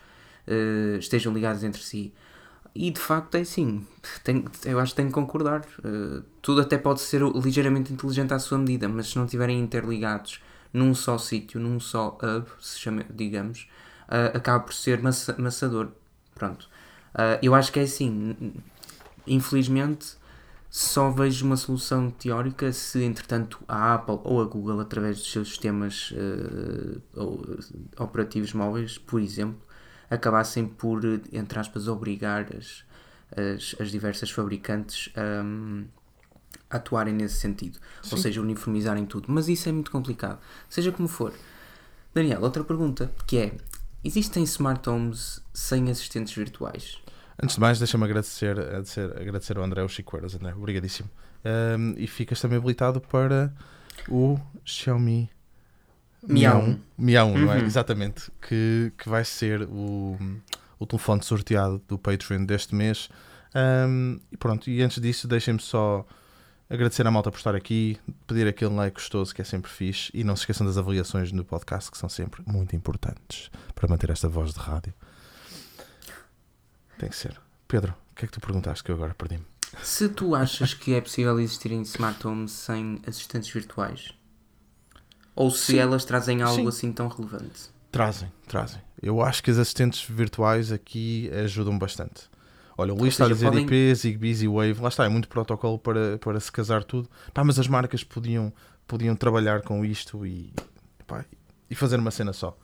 [0.47, 2.13] eh, estejam ligados entre si.
[2.75, 3.87] E de facto é assim,
[4.23, 5.63] tenho, eu acho que tenho que concordar.
[5.85, 10.41] Eh, tudo até pode ser ligeiramente inteligente à sua medida, mas se não estiverem interligados
[10.73, 13.69] num só sítio, num só hub, se chama, digamos,
[14.09, 15.89] eh, acaba por ser maçador.
[16.35, 16.69] Pronto.
[17.17, 18.53] Ah, eu acho que é assim,
[19.27, 20.17] infelizmente
[20.69, 25.49] só vejo uma solução teórica se entretanto a Apple ou a Google através dos seus
[25.49, 26.13] sistemas
[27.15, 29.59] ou, eh, operativos móveis, por exemplo,
[30.11, 31.03] acabassem por,
[31.33, 32.85] entre aspas, obrigar as,
[33.35, 38.23] as, as diversas fabricantes a atuarem nesse sentido, ou Sim.
[38.25, 41.33] seja, uniformizarem tudo, mas isso é muito complicado, seja como for.
[42.13, 43.57] Daniel, outra pergunta que é:
[44.05, 46.99] existem smart homes sem assistentes virtuais?
[47.43, 51.11] Antes de mais, deixa-me agradecer, agradecer, agradecer ao André o Chicoeiras, André, obrigadíssimo.
[51.45, 53.53] Ahm, e ficas também habilitado para
[54.09, 55.31] o Xiaomi
[56.27, 56.63] Miau.
[56.63, 57.59] Miau, Miau, não é?
[57.59, 57.67] Uhum.
[57.67, 58.31] Exatamente.
[58.41, 60.19] Que, que vai ser o,
[60.79, 63.09] o telefone sorteado do Patreon deste mês.
[63.55, 66.07] Ahm, e pronto, e antes disso, deixem-me só
[66.69, 70.25] agradecer à malta por estar aqui, pedir aquele like gostoso que é sempre fixe e
[70.25, 74.29] não se esqueçam das avaliações no podcast que são sempre muito importantes para manter esta
[74.29, 74.93] voz de rádio.
[76.99, 77.39] Tem que ser.
[77.69, 79.45] Pedro, o que é que tu perguntaste que eu agora perdi-me?
[79.83, 84.13] Se tu achas que é possível existirem smart homes sem assistentes virtuais?
[85.35, 85.79] Ou se Sim.
[85.79, 86.69] elas trazem algo Sim.
[86.69, 87.71] assim tão relevante?
[87.93, 88.81] Trazem, trazem.
[89.03, 92.25] Eu acho que as assistentes virtuais aqui ajudam bastante.
[92.79, 95.79] Olha, o Luís está a dizer podem- IP, Zigbee, Z-Wave, lá está, é muito protocolo
[95.79, 97.09] para, para se casar tudo.
[97.33, 98.53] Pá, mas as marcas podiam,
[98.87, 100.53] podiam trabalhar com isto e,
[101.07, 101.25] pá,
[101.71, 102.57] e fazer uma cena só.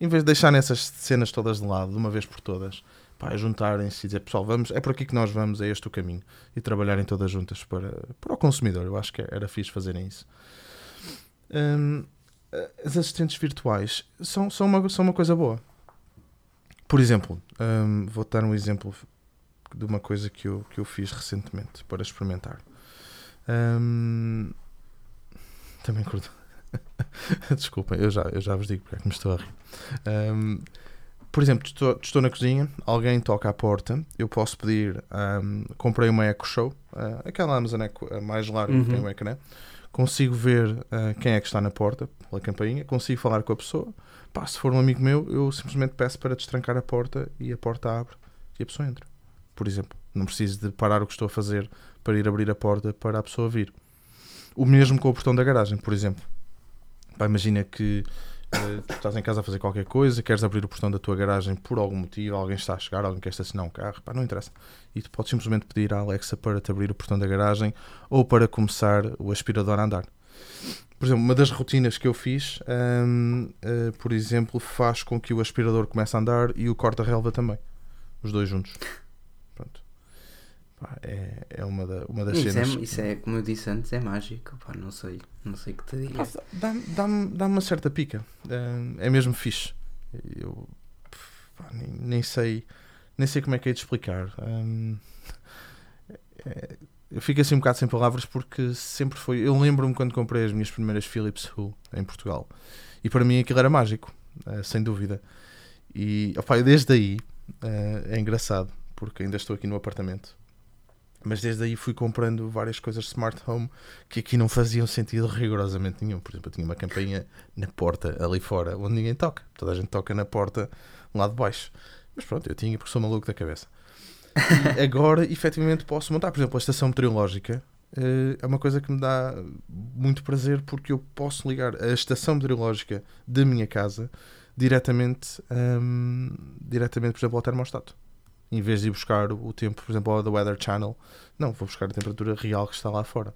[0.00, 2.82] Em vez de deixarem essas cenas todas de lado, de uma vez por todas,
[3.22, 5.90] pá, juntarem-se e dizer, pessoal, vamos, é por aqui que nós vamos, é este o
[5.90, 6.22] caminho.
[6.56, 8.84] E trabalharem todas juntas para, para o consumidor.
[8.84, 10.26] Eu acho que era fixe fazerem isso.
[11.54, 12.04] Hum,
[12.84, 15.60] as assistentes virtuais são, são, uma, são uma coisa boa.
[16.88, 18.92] Por exemplo, hum, vou dar um exemplo
[19.74, 22.58] de uma coisa que eu, que eu fiz recentemente para experimentar.
[23.48, 24.50] Hum,
[25.84, 26.30] também curto.
[27.54, 29.54] Desculpem, eu já, eu já vos digo porque é que me estou a rir.
[30.32, 30.58] Hum,
[31.32, 35.02] por exemplo, estou, estou na cozinha, alguém toca à porta, eu posso pedir.
[35.42, 38.84] hum, comprei uma Echo Show, ah, aquela Amazon Echo mais larga Uhum.
[38.84, 39.36] que tem um ecrã.
[39.90, 43.56] Consigo ver ah, quem é que está na porta, pela campainha, consigo falar com a
[43.56, 43.88] pessoa.
[44.32, 47.56] Pá, se for um amigo meu, eu simplesmente peço para destrancar a porta e a
[47.56, 48.14] porta abre
[48.58, 49.04] e a pessoa entra.
[49.54, 51.68] Por exemplo, não preciso de parar o que estou a fazer
[52.04, 53.72] para ir abrir a porta para a pessoa vir.
[54.54, 56.22] O mesmo com o portão da garagem, por exemplo.
[57.18, 58.02] Pá, imagina que
[58.54, 61.54] uh, estás em casa a fazer qualquer coisa, queres abrir o portão da tua garagem
[61.54, 64.50] por algum motivo, alguém está a chegar, alguém quer estacionar um carro, pá, não interessa.
[64.94, 67.74] E tu podes simplesmente pedir à Alexa para te abrir o portão da garagem
[68.08, 70.04] ou para começar o aspirador a andar.
[70.98, 72.60] Por exemplo, uma das rotinas que eu fiz,
[73.04, 77.32] hum, uh, por exemplo, faz com que o aspirador comece a andar e o corta-relva
[77.32, 77.58] também.
[78.22, 78.72] Os dois juntos.
[80.82, 82.76] Pá, é, é uma, da, uma das Isso cenas.
[82.76, 84.56] é, isso é, como eu disse antes, é mágico.
[84.56, 86.26] Pá, não sei, não sei o que te diga.
[86.52, 88.24] Dá-me dá dá uma certa pica.
[88.50, 89.72] Hum, é mesmo fixe.
[90.36, 90.68] Eu
[91.56, 92.66] pá, nem, nem sei
[93.16, 94.34] nem sei como é que é de explicar.
[94.42, 94.96] Hum,
[96.44, 96.76] é-
[97.12, 99.38] eu fico assim um bocado sem palavras porque sempre foi.
[99.38, 102.48] Eu lembro-me quando comprei as minhas primeiras Philips Hue em Portugal
[103.04, 104.12] e para mim aquilo era mágico,
[104.46, 105.22] eh, sem dúvida.
[105.94, 107.18] E eu desde aí
[107.62, 110.34] eh, é engraçado porque ainda estou aqui no apartamento.
[111.24, 113.70] Mas desde aí fui comprando várias coisas smart home
[114.08, 116.20] que aqui não faziam sentido rigorosamente nenhum.
[116.20, 119.42] Por exemplo, eu tinha uma campainha na porta ali fora onde ninguém toca.
[119.56, 120.70] Toda a gente toca na porta
[121.14, 121.70] lá de baixo.
[122.14, 123.66] Mas pronto, eu tinha porque sou maluco da cabeça.
[124.76, 126.30] E agora, efetivamente, posso montar.
[126.30, 127.62] Por exemplo, a estação meteorológica
[127.96, 129.34] eh, é uma coisa que me dá
[129.68, 134.10] muito prazer porque eu posso ligar a estação meteorológica da minha casa
[134.56, 137.96] diretamente, hum, diretamente por exemplo, ao termostato.
[138.52, 140.96] Em vez de ir buscar o tempo, por exemplo, ao The Weather Channel,
[141.38, 143.32] não, vou buscar a temperatura real que está lá fora.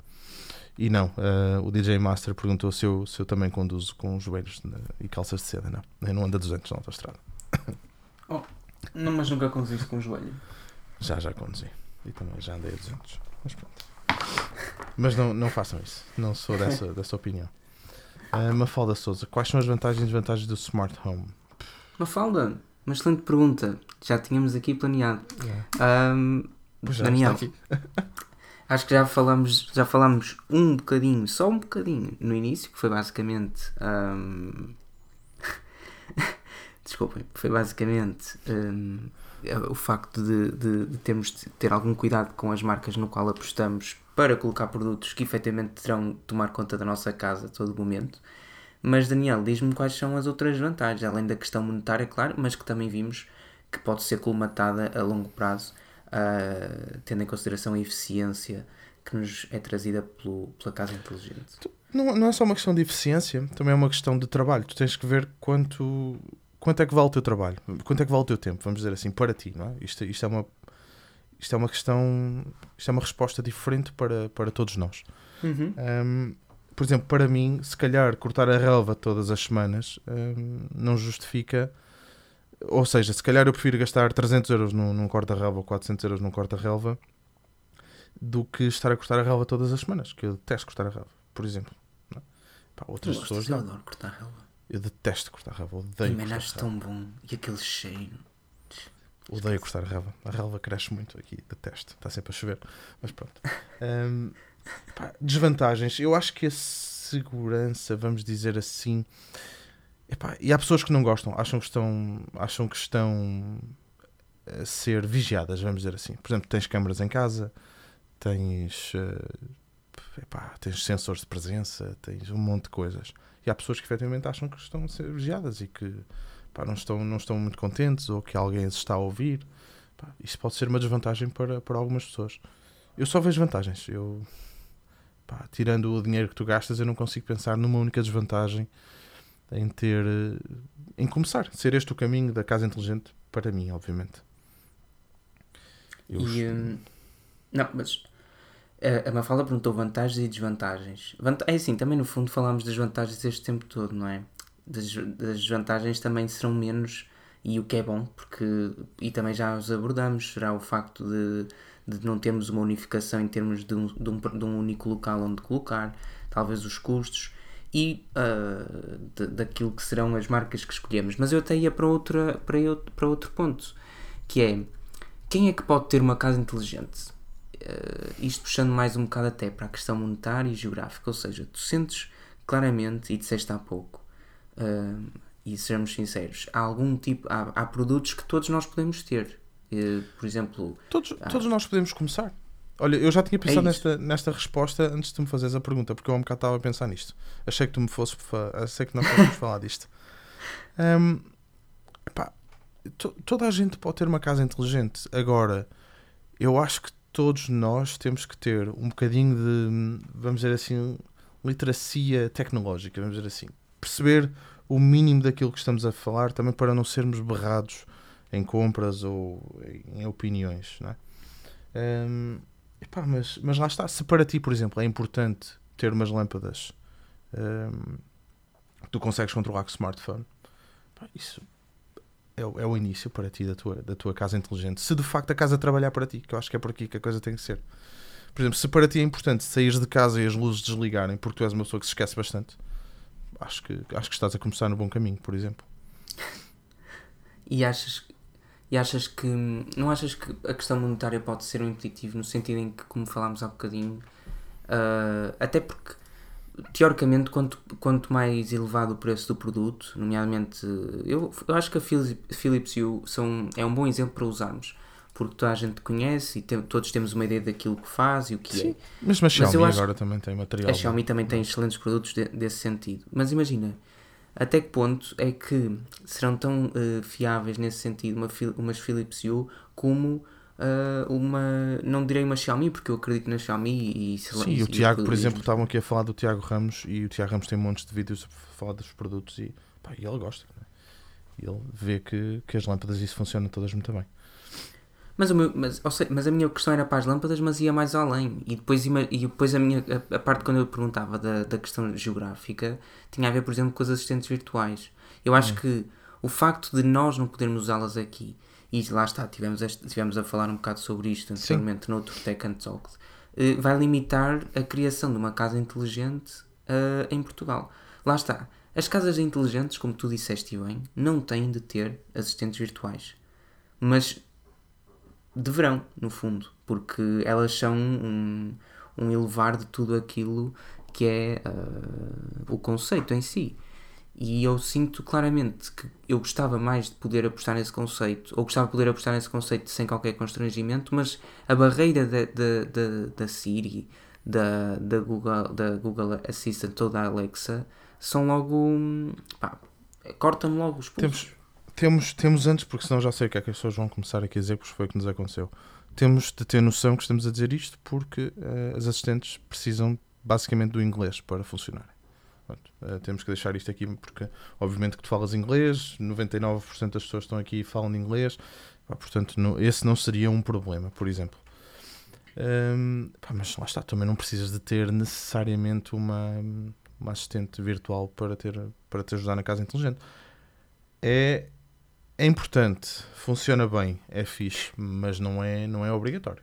[0.79, 4.61] E não, eh, o DJ Master perguntou se eu, se eu também conduzo com joelhos
[4.63, 5.71] na- e calças de seda.
[5.71, 7.19] Não, eu não ando a 200 na autostrada.
[8.95, 10.35] Não, mas nunca conduziste com o joelho.
[11.01, 11.67] Já, já conduzi.
[12.05, 13.21] E também já andei a 200.
[13.43, 13.85] Mas pronto.
[14.97, 16.05] Mas não, não façam isso.
[16.17, 17.49] Não sou dessa, dessa opinião.
[18.33, 21.27] Uh, Mafalda Souza, quais são as vantagens e desvantagens do Smart Home?
[21.99, 23.79] Mafalda, uma excelente pergunta.
[24.05, 25.21] Já tínhamos aqui planeado.
[26.99, 27.55] Já Daniel, está aqui.
[28.69, 32.89] acho que já falamos, já falamos um bocadinho, só um bocadinho, no início, que foi
[32.91, 33.73] basicamente.
[33.81, 34.75] ahm,
[36.85, 38.99] Desculpem, foi basicamente ahm,
[39.69, 43.29] o facto de, de- de termos de ter algum cuidado com as marcas no qual
[43.29, 47.75] apostamos para colocar produtos que efetivamente terão de tomar conta da nossa casa a todo
[47.77, 48.21] momento.
[48.83, 52.65] Mas Daniel, diz-me quais são as outras vantagens, além da questão monetária, claro, mas que
[52.65, 53.27] também vimos
[53.71, 55.75] que pode ser colmatada a longo prazo,
[56.11, 58.67] ah, tendo em consideração a eficiência
[59.05, 61.69] que nos é trazida pelo, pela casa inteligente.
[61.93, 64.65] Não, não é só uma questão de eficiência, também é uma questão de trabalho.
[64.65, 66.17] Tu tens que ver quanto,
[66.59, 68.81] quanto é que vale o teu trabalho, quanto é que vale o teu tempo, vamos
[68.81, 69.53] dizer assim, para ti.
[69.57, 69.75] Não é?
[69.81, 70.45] isto, isto, é uma,
[71.39, 72.45] isto é uma questão,
[72.77, 75.05] isto é uma resposta diferente para, para todos nós.
[75.45, 76.35] Um,
[76.77, 81.73] por exemplo, para mim, se calhar cortar a relva todas as semanas um, não justifica.
[82.69, 86.21] Ou seja, se calhar eu prefiro gastar 300 euros num, num corta-relva ou 400 euros
[86.21, 86.99] num corta-relva
[88.21, 90.91] do que estar a cortar a relva todas as semanas, que eu detesto cortar a
[90.91, 91.75] relva, por exemplo.
[92.11, 92.23] não é?
[92.75, 94.47] Pá, outras pessoas eu adoro cortar relva.
[94.69, 96.59] Eu detesto cortar a relva, odeio a acho relva.
[96.59, 97.07] tão bom.
[97.31, 98.19] E aquele cheiro.
[99.31, 100.15] Odeio cortar a relva.
[100.25, 101.95] A relva cresce muito aqui, detesto.
[101.95, 102.59] Está sempre a chover.
[103.01, 103.41] Mas pronto.
[103.79, 104.33] Hum,
[104.95, 106.01] pá, desvantagens.
[106.01, 109.05] Eu acho que a segurança, vamos dizer assim.
[110.09, 113.61] Epá, e há pessoas que não gostam, acham que estão, acham que estão
[114.47, 116.15] a ser vigiadas, vamos dizer assim.
[116.17, 117.53] Por exemplo, tens câmaras em casa,
[118.19, 123.13] tens, eh, epá, tens sensores de presença, tens um monte de coisas.
[123.45, 125.93] E há pessoas que efetivamente acham que estão a ser vigiadas e que
[126.57, 129.47] pá, não, estão, não estão muito contentes ou que alguém se está a ouvir.
[129.97, 132.41] Pá, isso pode ser uma desvantagem para, para algumas pessoas.
[132.97, 133.87] Eu só vejo vantagens.
[133.89, 134.23] Eu,
[135.27, 138.67] pá, tirando o dinheiro que tu gastas, eu não consigo pensar numa única desvantagem
[139.53, 140.05] em ter.
[140.07, 140.39] eh,
[140.99, 141.53] em começar.
[141.53, 144.23] Ser este o caminho da casa inteligente para mim, obviamente.
[146.09, 146.79] Eu E, hum,
[147.53, 148.03] não, mas
[148.83, 151.17] a, a Mafalda perguntou vantagens e desvantagens.
[151.19, 154.23] Vanta- é assim, também no fundo falámos das vantagens este tempo todo, não é?
[154.67, 157.09] Das, desvantagens também serão menos,
[157.45, 158.45] e o que é bom, porque,
[159.01, 161.47] e também já os abordamos, será o facto de,
[161.87, 165.21] de não termos uma unificação em termos de um, de um, de um único local
[165.23, 165.97] onde colocar,
[166.31, 167.33] talvez os custos
[167.73, 168.67] e ah,
[169.15, 171.17] de- daquilo que serão as marcas que escolhemos.
[171.17, 173.75] Mas eu até ia para, outra, para, outro, para outro ponto,
[174.27, 174.65] que é
[175.29, 177.13] quem é que pode ter uma casa inteligente?
[177.61, 181.47] Eh, isto puxando mais um bocado até para a questão monetária e geográfica, ou seja,
[181.53, 182.11] tu sentes
[182.47, 183.96] claramente, e disseste há pouco,
[184.57, 184.95] eh,
[185.45, 189.39] e sejamos sinceros, há algum tipo, há, há produtos que todos nós podemos ter.
[189.71, 192.33] Eh, por exemplo, Todos, todos nós podemos começar.
[192.79, 195.95] Olha, eu já tinha pensado É nesta, nesta resposta antes de me fazeres a pergunta,
[195.95, 197.17] porque eu há um bocado estava a pensar nisto.
[197.47, 198.17] Achei que tu me fosse
[198.53, 199.89] achei que nós fôssemos falar disto.
[200.79, 201.21] Hum,
[202.07, 202.33] epá,
[202.99, 205.09] to- toda a gente pode ter uma casa inteligente.
[205.11, 205.67] Agora,
[206.39, 210.99] eu acho que todos nós temos que ter um bocadinho de, vamos dizer assim,
[211.43, 213.47] literacia tecnológica, vamos dizer assim.
[213.81, 214.31] Perceber
[214.69, 217.87] o mínimo daquilo que estamos a falar, também para não sermos berrados
[218.33, 219.43] em compras ou
[219.95, 220.97] em opiniões, não é?
[222.09, 222.39] Hum,
[222.81, 226.73] epá, mas, mas lá está, se para ti, por exemplo, é importante ter umas lâmpadas
[228.83, 230.25] que tu consegues controlar com o smartphone,
[230.95, 231.43] pá, isso
[232.37, 234.81] é, é o início para ti da tua, da tua casa inteligente.
[234.81, 236.87] Se de facto a casa trabalhar para ti, que eu acho que é por aqui
[236.87, 237.61] que a coisa tem que ser.
[238.35, 241.39] Por exemplo, se para ti é importante sair de casa e as luzes desligarem porque
[241.39, 242.57] tu és uma pessoa que se esquece bastante,
[243.41, 245.67] acho que, acho que estás a começar no bom caminho, por exemplo.
[247.49, 248.05] E achas,
[248.73, 249.25] e achas que.
[249.77, 253.07] Não achas que a questão monetária pode ser um impeditivo no sentido em que, como
[253.07, 254.03] falámos há bocadinho,
[254.69, 255.95] ah, até porque
[256.73, 260.67] teoricamente quanto, quanto mais elevado o preço do produto, nomeadamente
[261.05, 264.77] eu, eu acho que a Philips, Philips Hue são, é um bom exemplo para usarmos.
[265.17, 268.35] Porque toda a gente conhece e tem- todos temos uma ideia daquilo que faz e
[268.35, 268.75] o que é.
[269.01, 270.71] Mas, mas eu Xiaomi agora também tem material.
[270.71, 273.05] A Xiaomi também tem excelentes produtos de- desse sentido.
[273.11, 273.75] Mas imagina,
[274.35, 279.47] até que ponto é que serão tão eh, fiáveis nesse sentido uma, umas Philips Hue
[279.75, 280.23] como
[280.59, 284.63] ah, uma, não direi uma Xiaomi, porque eu acredito na Xiaomi e sei Sim, e-
[284.63, 287.47] o Tiago, por exemplo, estavam aqui a falar do Tiago Ramos e o Tiago Ramos
[287.47, 290.45] tem montes de vídeos a falar dos produtos e, pá, e ele gosta.
[290.59, 290.67] né?
[291.43, 294.05] E ele vê que, que as lâmpadas isso funcionam todas muito bem.
[295.17, 297.95] Mas, o meu, mas, mas a minha questão era para as lâmpadas, mas ia mais
[297.95, 298.43] além.
[298.47, 301.97] E depois, e depois a, minha, a, a parte quando eu perguntava da, da questão
[301.97, 302.79] geográfica
[303.11, 304.91] tinha a ver, por exemplo, com os assistentes virtuais.
[305.25, 305.87] Eu acho que
[306.21, 308.37] o facto de nós não podermos usá-las aqui,
[308.73, 312.47] e lá está, tivemos, este, tivemos a falar um bocado sobre isto anteriormente noutro Tech
[312.47, 312.91] and Talk,
[313.37, 317.71] eh, vai limitar a criação de uma casa inteligente eh, em Portugal.
[318.05, 318.49] Lá está.
[318.75, 323.15] As casas inteligentes, como tu disseste bem, não têm de ter assistentes virtuais.
[323.81, 324.21] Mas
[325.37, 328.55] deverão, no fundo, porque elas são um,
[328.97, 330.55] um elevar de tudo aquilo
[330.93, 331.51] que é ah,
[332.49, 333.57] o conceito em si.
[334.19, 338.67] E eu sinto claramente que eu gostava mais de poder apostar nesse conceito, ou gostava
[338.67, 343.29] de poder apostar nesse conceito sem qualquer constrangimento, mas a barreira da, da, da, da
[343.29, 343.87] Siri,
[344.25, 347.67] da, da, Google, da Google Assistant ou da Alexa
[348.01, 348.57] são logo.
[348.57, 349.59] hum, pá,
[350.19, 351.25] corta-me logo os pulsos.
[351.25, 351.36] Temos,
[351.77, 354.25] temos, temos antes, porque senão já sei o que é que as pessoas vão começar
[354.25, 355.51] aqui a dizer, porque foi o que nos aconteceu.
[355.95, 360.73] Temos de ter noção que estamos a dizer isto porque eh, as assistentes precisam basicamente
[360.73, 361.95] do inglês para funcionarem.
[362.47, 367.05] Pronto, eh, temos que deixar isto aqui porque, obviamente, que tu falas inglês, 99% das
[367.05, 368.39] pessoas estão aqui falam inglês,
[368.87, 371.39] pá, portanto, esse não seria um problema, por exemplo.
[372.39, 376.37] Hum, pá, mas lá está, também não precisas de ter necessariamente uma,
[377.01, 378.59] uma assistente virtual para, ter,
[378.89, 379.99] para te ajudar na casa inteligente.
[381.01, 381.47] É,
[382.19, 386.43] é importante, funciona bem, é fixe, mas não é, não é obrigatório.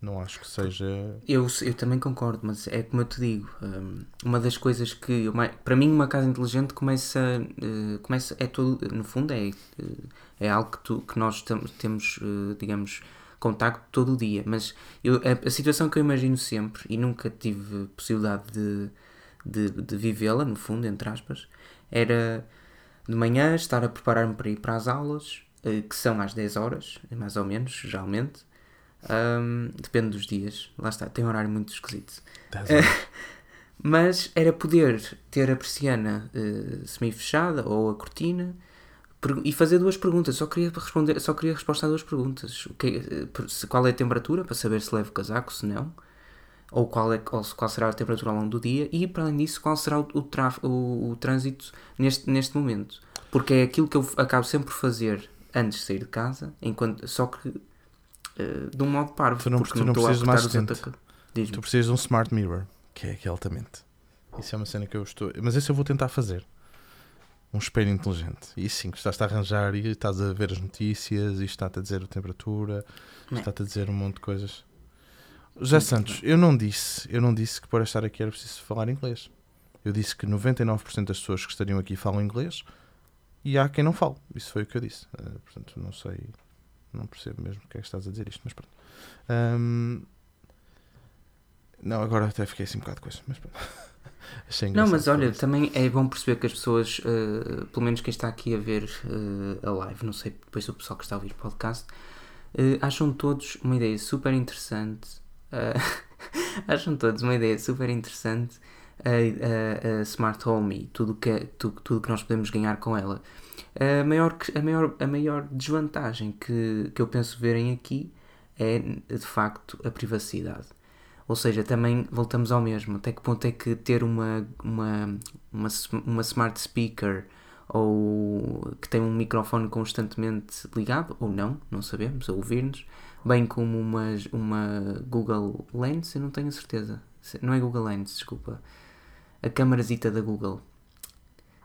[0.00, 0.86] Não acho que seja.
[1.28, 5.24] Eu, eu também concordo, mas é como eu te digo, hum, uma das coisas que
[5.24, 9.52] eu para mim uma casa inteligente começa, eh, começa é todo, no fundo é, eh,
[10.40, 11.44] é algo que, tu, que nós
[11.78, 13.02] temos, eh, digamos,
[13.38, 17.28] contacto todo o dia, mas eu, a, a situação que eu imagino sempre e nunca
[17.28, 18.90] tive possibilidade de,
[19.44, 21.46] de, de vivê-la, no fundo, entre aspas,
[21.90, 22.46] era
[23.10, 26.56] de manhã estar a preparar-me para ir para as aulas, eh, que são às 10
[26.56, 28.44] horas, mais ou menos, geralmente.
[29.10, 32.22] Hum, depende dos dias, lá está, tem um horário muito esquisito.
[33.82, 38.54] Mas era poder ter a persiana eh, semi-fechada ou a cortina
[39.44, 40.36] e fazer duas perguntas.
[40.36, 42.68] Só queria responder, só queria resposta a duas perguntas.
[42.78, 45.92] Que, eh, se- qual é a temperatura para saber se levo casaco, se não,
[46.70, 49.36] ou qual, é, se- qual será a temperatura ao longo do dia, e para além
[49.36, 53.00] disso, qual será o, o, traf- o, o trânsito neste, neste momento.
[53.30, 57.06] Porque é aquilo que eu acabo sempre por fazer antes de sair de casa, enquanto,
[57.08, 57.48] só que
[58.38, 59.42] eh, de um modo parvo.
[59.42, 60.40] Tu não- porque tu não a precisas de mais
[61.34, 61.52] Diz-me.
[61.54, 63.84] Tu precisas de um smart mirror, que é, que é altamente.
[64.38, 65.32] Isso é uma cena que eu estou.
[65.42, 66.44] Mas esse eu vou tentar fazer.
[67.52, 68.48] Um espelho inteligente.
[68.56, 71.82] E sim, que estás a arranjar e estás a ver as notícias e está-te a
[71.82, 72.84] dizer a temperatura,
[73.30, 73.38] Não.
[73.38, 74.64] está-te a dizer um monte de coisas.
[75.60, 78.88] José Santos, eu não disse, eu não disse que para estar aqui era preciso falar
[78.88, 79.30] inglês.
[79.84, 82.64] Eu disse que 99% das pessoas que estariam aqui falam inglês
[83.44, 84.14] e há quem não fale.
[84.34, 85.06] Isso foi o que eu disse.
[85.18, 86.18] Eh, portanto, não sei,
[86.92, 88.70] não percebo mesmo porque é que estás a dizer isto, mas pronto.
[89.28, 90.02] Ahm,
[91.82, 93.56] não, agora até fiquei assim um bocado de coisa, mas pronto.
[94.48, 98.10] Achei Não, mas olha, também é bom perceber que as pessoas, eh, pelo menos quem
[98.10, 101.18] está aqui a ver eh, a live, não sei depois o pessoal que está a
[101.18, 101.86] ouvir o podcast,
[102.80, 105.20] acham todos uma ideia super interessante.
[105.52, 105.74] Eh,
[106.68, 108.58] acham todos uma ideia super interessante
[109.04, 112.96] a, a, a Smart Home e tudo que, tudo, tudo que nós podemos ganhar com
[112.96, 113.22] ela.
[113.74, 118.12] A maior, a maior, a maior desvantagem que, que eu penso verem aqui
[118.58, 120.66] é de facto a privacidade.
[121.26, 122.96] Ou seja, também voltamos ao mesmo.
[122.96, 125.18] Até que ponto é que ter uma, uma,
[125.52, 125.68] uma,
[126.04, 127.24] uma smart speaker
[127.68, 132.84] ou que tem um microfone constantemente ligado, ou não, não sabemos, a ouvir-nos,
[133.24, 137.00] bem como uma, uma Google Lens, eu não tenho certeza.
[137.42, 138.60] Não é Google Lens, desculpa.
[139.42, 140.60] A câmarazita da Google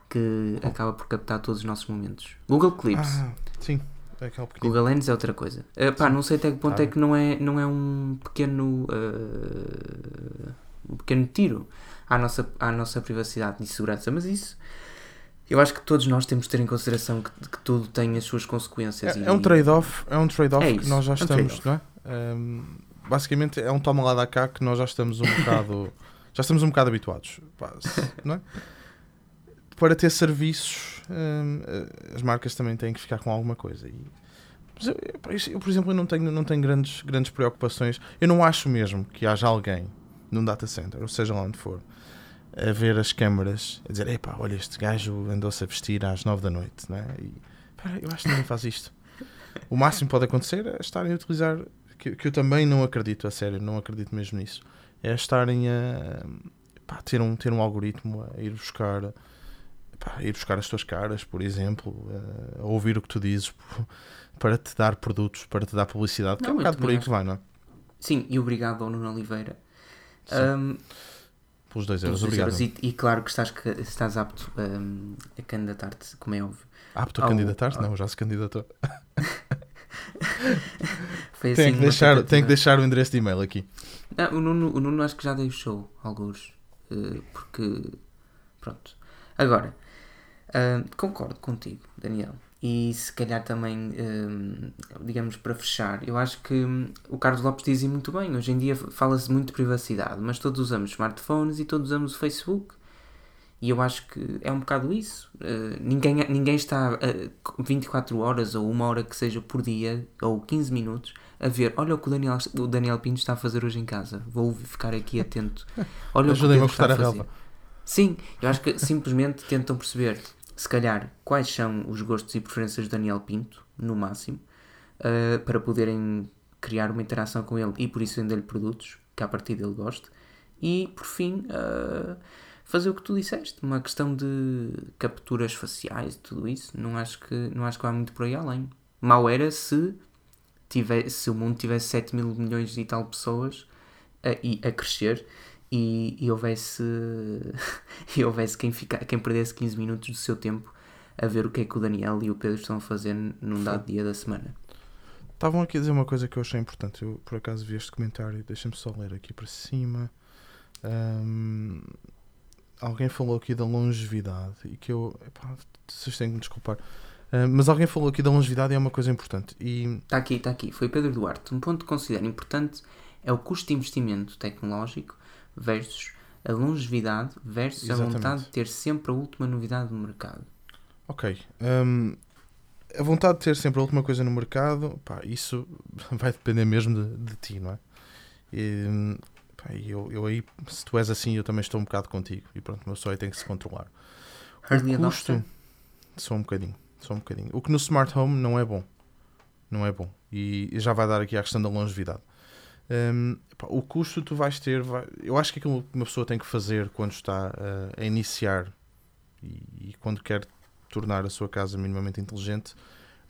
[0.08, 2.36] que acaba por captar todos os nossos momentos.
[2.48, 3.20] Google Clips.
[3.20, 3.80] Ah, sim.
[4.20, 4.30] É
[4.60, 5.64] Google Lens é outra coisa.
[5.76, 6.84] Uh, pá, não sei até que ponto ah.
[6.84, 10.54] é que não é, não é um pequeno uh,
[10.88, 11.68] um pequeno tiro
[12.08, 14.56] à nossa, à nossa privacidade e segurança, mas isso
[15.48, 18.24] eu acho que todos nós temos de ter em consideração que, que tudo tem as
[18.24, 19.16] suas consequências.
[19.16, 21.74] É, e, é um trade-off, é um trade-off é que nós já é estamos, não
[21.74, 21.80] é?
[22.34, 22.64] Um,
[23.08, 25.92] basicamente é um toma lá da cá que nós já estamos um bocado
[26.32, 27.40] já estamos um bocado habituados,
[28.24, 28.40] não é?
[29.76, 31.60] para ter serviços, hum,
[32.14, 33.88] as marcas também têm que ficar com alguma coisa.
[33.88, 34.06] E,
[34.84, 34.96] eu,
[35.52, 38.00] eu, por exemplo, eu não tenho, não tenho grandes, grandes preocupações.
[38.20, 39.86] Eu não acho mesmo que haja alguém
[40.30, 41.80] num data center, ou seja lá onde for,
[42.56, 46.42] a ver as câmaras, a dizer: epá, olha, este gajo andou-se a vestir às nove
[46.42, 46.90] da noite.
[46.90, 47.06] Né?
[47.20, 47.32] E,
[47.76, 48.92] pá, eu acho que ninguém faz isto.
[49.70, 51.58] O máximo que pode acontecer é estarem a utilizar,
[51.98, 54.60] que, que eu também não acredito, a sério, não acredito mesmo nisso,
[55.02, 56.26] é estarem a
[56.86, 59.14] pá, ter, um, ter um algoritmo a ir buscar
[59.98, 62.06] pá, ir buscar as tuas caras, por exemplo,
[62.58, 63.54] a ouvir o que tu dizes
[64.38, 67.08] para te dar produtos, para te dar publicidade, que é um bocado por aí que
[67.08, 67.38] vai, não é?
[67.98, 69.56] Sim, e obrigado ao Nuno Oliveira.
[70.30, 70.76] Um,
[71.76, 72.48] pelos 2 euros, obrigado.
[72.48, 76.66] Euros, e, e, claro que estás, estás apto um, a candidatar-te, como é óbvio.
[76.94, 77.80] Apto a candidatar-te?
[77.80, 78.66] Não, já se candidatou.
[81.32, 83.68] Foi assim tem, que deixar, tem que deixar o endereço de e-mail aqui.
[84.16, 86.54] Não, o, Nuno, o Nuno acho que já deixou alguns,
[86.90, 87.92] uh, porque
[88.60, 88.96] pronto.
[89.36, 89.74] Agora,
[90.48, 92.34] Uh, concordo contigo, Daniel.
[92.62, 94.72] E se calhar também, uh,
[95.04, 98.34] digamos, para fechar, eu acho que um, o Carlos Lopes dizia muito bem.
[98.34, 102.18] Hoje em dia fala-se muito de privacidade, mas todos usamos smartphones e todos usamos o
[102.18, 102.74] Facebook.
[103.60, 105.30] E eu acho que é um bocado isso.
[105.36, 110.40] Uh, ninguém, ninguém está uh, 24 horas ou uma hora que seja por dia, ou
[110.40, 113.64] 15 minutos, a ver, olha o que o Daniel, o Daniel Pinto está a fazer
[113.64, 114.22] hoje em casa.
[114.26, 115.66] Vou ficar aqui atento.
[116.14, 117.26] Olha o que ele está a fazer.
[117.84, 120.20] Sim, eu acho que simplesmente tentam perceber
[120.56, 124.40] se calhar, quais são os gostos e preferências de Daniel Pinto, no máximo,
[125.00, 126.28] uh, para poderem
[126.60, 130.08] criar uma interação com ele e por isso vender-lhe produtos que a partir dele goste.
[130.60, 132.16] E, por fim, uh,
[132.64, 136.72] fazer o que tu disseste, uma questão de capturas faciais tudo isso.
[136.78, 138.68] Não acho que, não acho que vá muito por aí além.
[139.00, 139.94] Mal era se,
[140.68, 143.68] tivesse, se o mundo tivesse 7 mil milhões e tal pessoas
[144.22, 145.26] a, e a crescer
[145.70, 146.82] e, e houvesse,
[148.16, 150.72] e houvesse quem, fica, quem perdesse 15 minutos do seu tempo
[151.18, 153.64] a ver o que é que o Daniel e o Pedro estão a fazer num
[153.64, 154.54] dado dia da semana.
[155.32, 157.02] Estavam aqui a dizer uma coisa que eu achei importante.
[157.02, 160.10] Eu por acaso vi este comentário, deixa-me só ler aqui para cima.
[160.82, 161.82] Um,
[162.80, 165.18] alguém falou aqui da longevidade e que eu.
[165.26, 165.56] Epá,
[165.86, 166.76] vocês têm que me desculpar.
[166.76, 169.54] Uh, mas alguém falou aqui da longevidade e é uma coisa importante.
[169.60, 170.72] Está aqui, está aqui.
[170.72, 171.54] Foi Pedro Duarte.
[171.54, 172.82] Um ponto que considero importante
[173.22, 175.16] é o custo de investimento tecnológico
[175.56, 176.12] versus
[176.44, 178.16] a longevidade versus Exatamente.
[178.16, 180.44] a vontade de ter sempre a última novidade no mercado.
[181.08, 181.38] Ok.
[181.60, 182.16] Um,
[182.96, 185.66] a vontade de ter sempre a última coisa no mercado, pá, isso
[186.12, 187.78] vai depender mesmo de, de ti, não é?
[188.52, 189.18] E,
[189.56, 192.46] pá, eu, eu aí, se tu és assim, eu também estou um bocado contigo.
[192.54, 193.86] E pronto, o meu sonho tem que se controlar.
[194.70, 195.44] Early o custo,
[196.16, 197.50] só um bocadinho, só um bocadinho.
[197.52, 198.82] O que no smart home não é bom.
[199.70, 200.08] Não é bom.
[200.30, 202.20] E já vai dar aqui a questão da longevidade.
[202.88, 206.38] Um, o custo tu vais ter, vai, eu acho que aquilo que uma pessoa tem
[206.38, 208.72] que fazer quando está uh, a iniciar
[209.42, 210.46] e, e, quando quer
[210.88, 212.74] tornar a sua casa minimamente inteligente,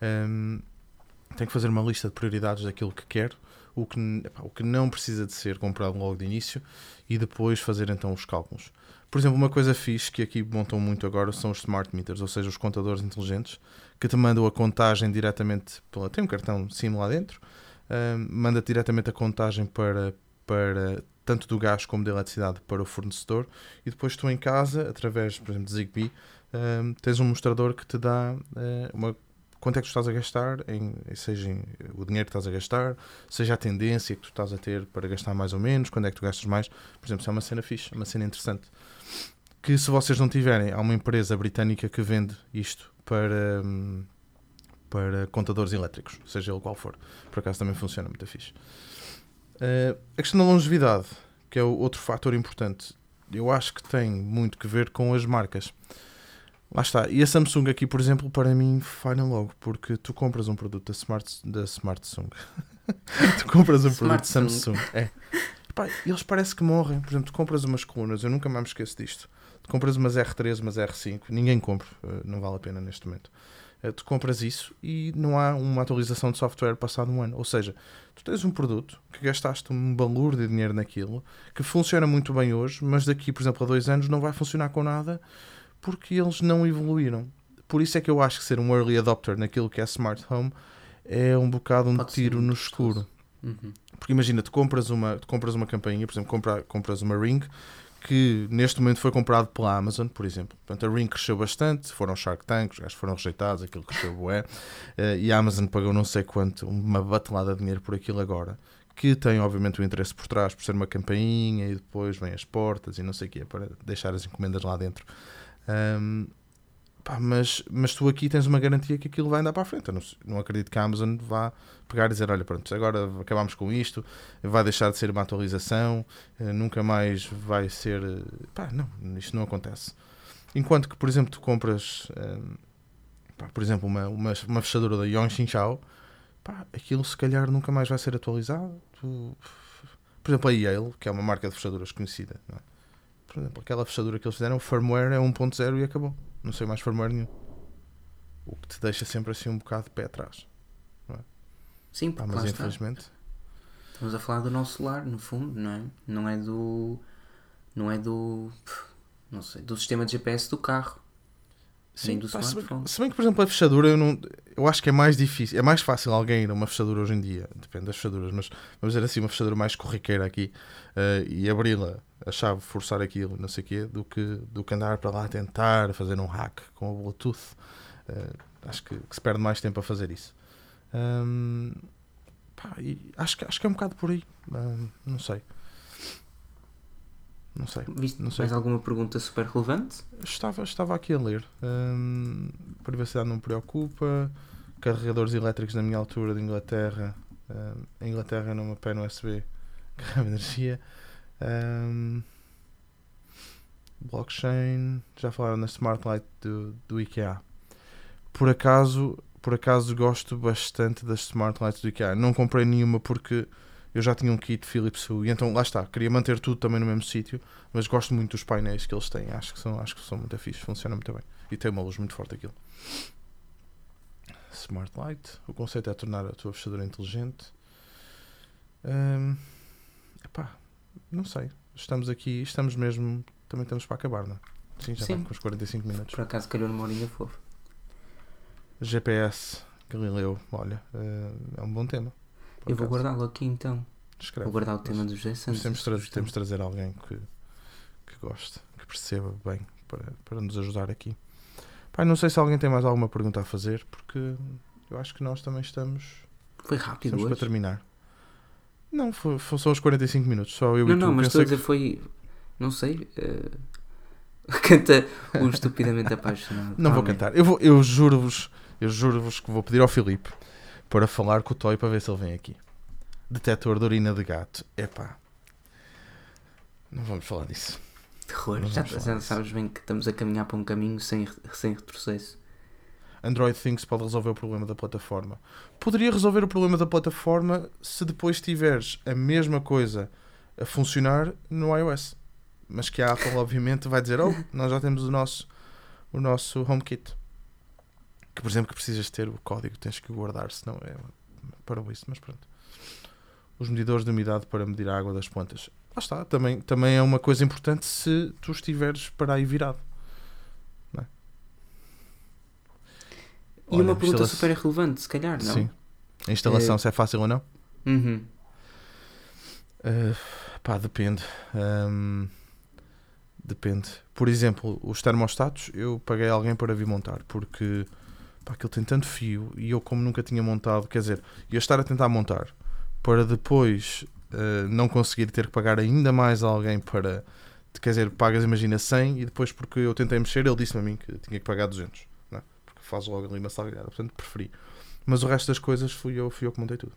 [0.02, 0.60] um,
[1.36, 3.32] tem que fazer uma lista de prioridades daquilo que quer,
[3.74, 3.98] o que,
[4.40, 6.62] o que não precisa de ser comprado logo de início
[7.08, 8.72] e depois fazer então os cálculos.
[9.10, 12.28] Por exemplo, uma coisa fixe que aqui montam muito agora são os smart meters, ou
[12.28, 13.58] seja, os contadores inteligentes
[13.98, 15.82] que te mandam a contagem diretamente.
[15.90, 17.40] Pela, tem um cartão SIM lá dentro
[18.30, 20.14] manda diretamente a contagem para,
[20.46, 23.46] para tanto do gás como da eletricidade para o fornecedor
[23.84, 26.12] e depois tu em casa, através, por exemplo, de Zigbee,
[27.02, 29.16] tens um mostrador que te dá uh, uma
[29.66, 31.64] quanto é que tu estás a gastar, em, seja em,
[31.94, 32.96] o dinheiro que estás a gastar,
[33.28, 36.10] seja a tendência que tu estás a ter para gastar mais ou menos, quando é
[36.10, 36.68] que tu gastas mais.
[36.68, 38.70] Por exemplo, isso é uma cena fixe, uma cena interessante.
[39.60, 43.62] Que se vocês não tiverem, há uma empresa britânica que vende isto para.
[43.64, 44.04] Hum,
[44.88, 46.96] para contadores elétricos, seja ele qual for.
[47.30, 48.52] Por acaso também funciona muito fixe.
[49.56, 51.06] Uh, a questão da longevidade,
[51.50, 52.94] que é o outro fator importante.
[53.32, 55.72] eu acho que tem muito que ver com as marcas.
[56.72, 57.08] Lá está.
[57.08, 60.86] E a Samsung aqui, por exemplo, para mim falha logo, porque tu compras um produto
[60.86, 62.28] da Smart da Smartsung.
[63.38, 64.28] tu compras um produto de.
[64.28, 64.76] Samsung.
[64.92, 65.08] É.
[65.74, 67.00] Pá, eles parece que morrem.
[67.00, 69.28] Por exemplo, tu compras umas colunas, eu nunca mais me esqueço disto.
[69.62, 73.30] Tu compras umas R3, umas R5, ninguém compra, eh, não vale a pena neste momento.
[73.82, 77.36] Eh, Tu compras isso e não há uma atualização de software passado um ano.
[77.36, 77.74] Ou seja,
[78.14, 81.22] tu tens um produto que gastaste um valor de dinheiro naquilo,
[81.54, 84.68] que funciona muito bem hoje, mas daqui, por exemplo, a dois anos não vai funcionar
[84.70, 85.20] com nada
[85.80, 87.28] porque eles não evoluíram.
[87.68, 90.24] Por isso é que eu acho que ser um early adopter naquilo que é smart
[90.30, 90.52] home
[91.04, 93.06] é um bocado um Pode tiro no escuro.
[93.42, 93.72] Uhum.
[93.98, 97.40] Porque imagina, tu compras uma, tu compras uma campainha, por exemplo, compra, compras uma Ring
[98.06, 100.56] que neste momento foi comprado pela Amazon, por exemplo.
[100.64, 104.44] Portanto, a Ring cresceu bastante, foram Shark Tank, os gajos foram rejeitados, aquilo cresceu bué,
[104.96, 108.56] eh, e a Amazon pagou não sei quanto, uma batelada de dinheiro por aquilo agora,
[108.94, 112.44] que tem obviamente o interesse por trás, por ser uma campainha, e depois vem as
[112.44, 115.04] portas e não sei o quê, para deixar as encomendas lá dentro.
[115.66, 116.28] Ahm,
[117.06, 119.88] pá, mas, mas tu aqui tens uma garantia que aquilo vai andar para a frente.
[119.88, 121.52] Eu não, não acredito que a Amazon vá
[121.88, 124.04] pegar e dizer: olha, pronto, agora acabamos com isto,
[124.42, 126.04] vai deixar de ser uma atualização,
[126.40, 128.02] eh, nunca mais vai ser.
[128.02, 128.88] eh, Pá, não,
[129.18, 129.92] isto não acontece.
[130.54, 132.56] Enquanto que, por exemplo, tu compras, ahm,
[133.38, 135.80] pá, por exemplo, uma, uma, uma fechadura da Yongxin Xiao,
[136.42, 138.80] pá, aquilo se calhar nunca mais vai ser atualizado.
[139.00, 139.36] Tu-
[140.24, 142.56] Por exemplo, a Yale, que é uma marca de fechaduras conhecida, é?
[143.28, 146.14] por exemplo, aquela fechadura que eles fizeram, o firmware é 1.0 e acabou.
[146.46, 147.26] Não sei mais firmware nenhum.
[148.46, 150.46] O que te deixa sempre assim um bocado de pé atrás.
[151.92, 152.64] Sim, Pá, porque mas lá está.
[152.66, 153.06] infelizmente.
[153.94, 155.82] Estamos a falar do nosso lar, no fundo, não é?
[156.06, 156.98] Não é do.
[157.74, 158.52] Não é do.
[159.30, 161.00] Não sei, do sistema de GPS do carro.
[162.04, 162.84] Nem do pá, se, bem, smartphone.
[162.84, 164.20] que- se bem que, por exemplo, a fechadura, eu, não,
[164.54, 165.58] eu acho que é mais difícil.
[165.58, 168.50] É mais fácil alguém ir a uma fechadura hoje em dia, depende das fechaduras, mas
[168.80, 170.52] vamos dizer assim, uma fechadura mais corriqueira aqui
[170.94, 174.74] eh, e abri-la, a chave, forçar aquilo, não sei o quê, do que, do que
[174.74, 177.54] andar para lá a tentar fazer um hack com o Bluetooth.
[178.08, 178.32] Eh,
[178.66, 180.34] acho que, que se perde mais tempo a fazer isso.
[180.92, 181.72] Ahm,
[182.56, 182.76] pá,
[183.16, 184.24] acho, que, acho que é um bocado por aí.
[184.52, 185.40] Ahm, não sei.
[187.54, 187.84] Não sei.
[187.96, 188.42] Viste Não sei.
[188.44, 190.02] mais alguma pergunta super relevante?
[190.22, 191.44] Estava, estava aqui a ler.
[191.62, 192.50] Hum,
[192.84, 194.30] privacidade não me preocupa.
[194.80, 197.14] Carregadores elétricos na minha altura de Inglaterra.
[198.00, 199.42] A Inglaterra numa pen USB
[199.96, 200.80] carrega energia.
[201.40, 202.22] Hum,
[204.00, 205.02] blockchain.
[205.16, 207.40] Já falaram na Smart Light do, do IKEA.
[208.32, 212.14] Por acaso, por acaso gosto bastante das Smart Lights do IKEA.
[212.14, 213.46] Não comprei nenhuma porque
[213.94, 215.30] eu já tinha um kit Philips Hue.
[215.30, 215.86] Então lá está.
[215.86, 217.40] Queria manter tudo também no mesmo sítio
[217.76, 219.30] mas gosto muito dos painéis que eles têm.
[219.32, 221.22] Acho que são, acho que são muito fixe, funciona muito bem.
[221.50, 222.54] E tem uma luz muito forte aquilo.
[224.50, 225.38] Smart Light.
[225.46, 227.52] O conceito é tornar a tua fechadura inteligente.
[228.82, 229.36] Hum,
[230.24, 230.56] epá,
[231.16, 231.50] não sei.
[231.74, 233.24] Estamos aqui, estamos mesmo.
[233.48, 234.38] Também estamos para acabar, não é?
[234.78, 235.24] Sim, já Sim.
[235.24, 236.14] com os 45 minutos.
[236.14, 237.38] Por acaso calhou numa horinha fofa.
[238.80, 242.12] GPS, Galileu, olha, eh, é um bom tema.
[242.66, 243.02] Eu vou acaso.
[243.02, 243.84] guardá-lo aqui então.
[244.18, 244.44] Escreve.
[244.44, 245.62] Vou guardar o tema do José Santos.
[245.62, 246.14] temos, de trazer, Sugestão.
[246.22, 251.16] temos de trazer alguém que, que goste, que perceba bem para, para nos ajudar aqui.
[251.92, 254.34] Pai, não sei se alguém tem mais alguma pergunta a fazer, porque
[254.90, 256.04] eu acho que nós também estamos,
[256.58, 257.40] Foi rápido estamos para hoje.
[257.40, 257.82] terminar.
[258.96, 261.06] Não, foi, foi só os 45 minutos, só eu Não, e tu.
[261.06, 262.00] não, mas estou a dizer foi.
[262.58, 263.06] Não sei.
[263.16, 263.50] eh,
[264.62, 265.06] canta
[265.40, 266.74] o estupidamente apaixonado.
[266.76, 267.36] que- Não vou cantar.
[267.36, 270.30] Eu, vou- eu juro-vos, eu juro-vos que vou pedir ao Filipe
[270.88, 272.56] para falar com o Toy para ver se ele vem aqui.
[273.30, 274.64] Detetor de urina de gato.
[274.76, 275.16] Epá.
[276.90, 277.78] Não vamos falar disso.
[278.26, 278.60] Terror.
[278.66, 279.20] Já, já disso.
[279.20, 282.38] sabes bem que estamos a caminhar para um caminho sem, sem retrocesso.
[283.26, 285.38] Android Things pode resolver o problema da plataforma.
[285.80, 290.10] Poderia resolver o problema da plataforma se depois tiveres a mesma coisa
[290.60, 292.16] a funcionar no iOS.
[292.68, 295.48] Mas que a Apple, obviamente, vai dizer: Oh, nós já temos o nosso,
[296.12, 297.16] o nosso HomeKit.
[298.34, 300.94] Que, por exemplo, que precisas ter o código, tens que guardar, senão é
[301.64, 302.04] para isso.
[302.08, 302.46] Mas pronto.
[303.58, 305.70] Os medidores de umidade para medir a água das plantas.
[305.96, 309.78] Lá está, também, também é uma coisa importante se tu estiveres para aí virado.
[313.70, 315.54] E uma pergunta instala- super relevante, se calhar, não?
[315.54, 315.70] Sim.
[316.28, 317.42] A instalação, É- se é fácil ou não?
[317.84, 318.22] Uhum.
[319.84, 320.16] Uh,
[320.62, 321.22] pá, depende.
[321.54, 322.26] Ahm,
[323.42, 323.88] depende.
[324.14, 327.86] Por exemplo, os termostatos, eu paguei alguém para vir montar, porque
[328.44, 331.78] pá, aquilo tem tanto fio e eu, como nunca tinha montado, quer dizer, ia estar
[331.78, 332.48] a tentar montar
[333.02, 337.24] para depois uh, não conseguir ter que pagar ainda mais alguém para.
[337.80, 340.96] Quer dizer, pagas, imagina, 100 e depois, porque eu tentei mexer, ele disse-me a mim
[340.96, 342.06] que tinha que pagar 200, não é?
[342.06, 342.15] porque
[342.86, 344.50] faz logo ali uma salgada, portanto preferi.
[345.04, 346.92] Mas o resto das coisas fui eu, fui eu que montei tudo.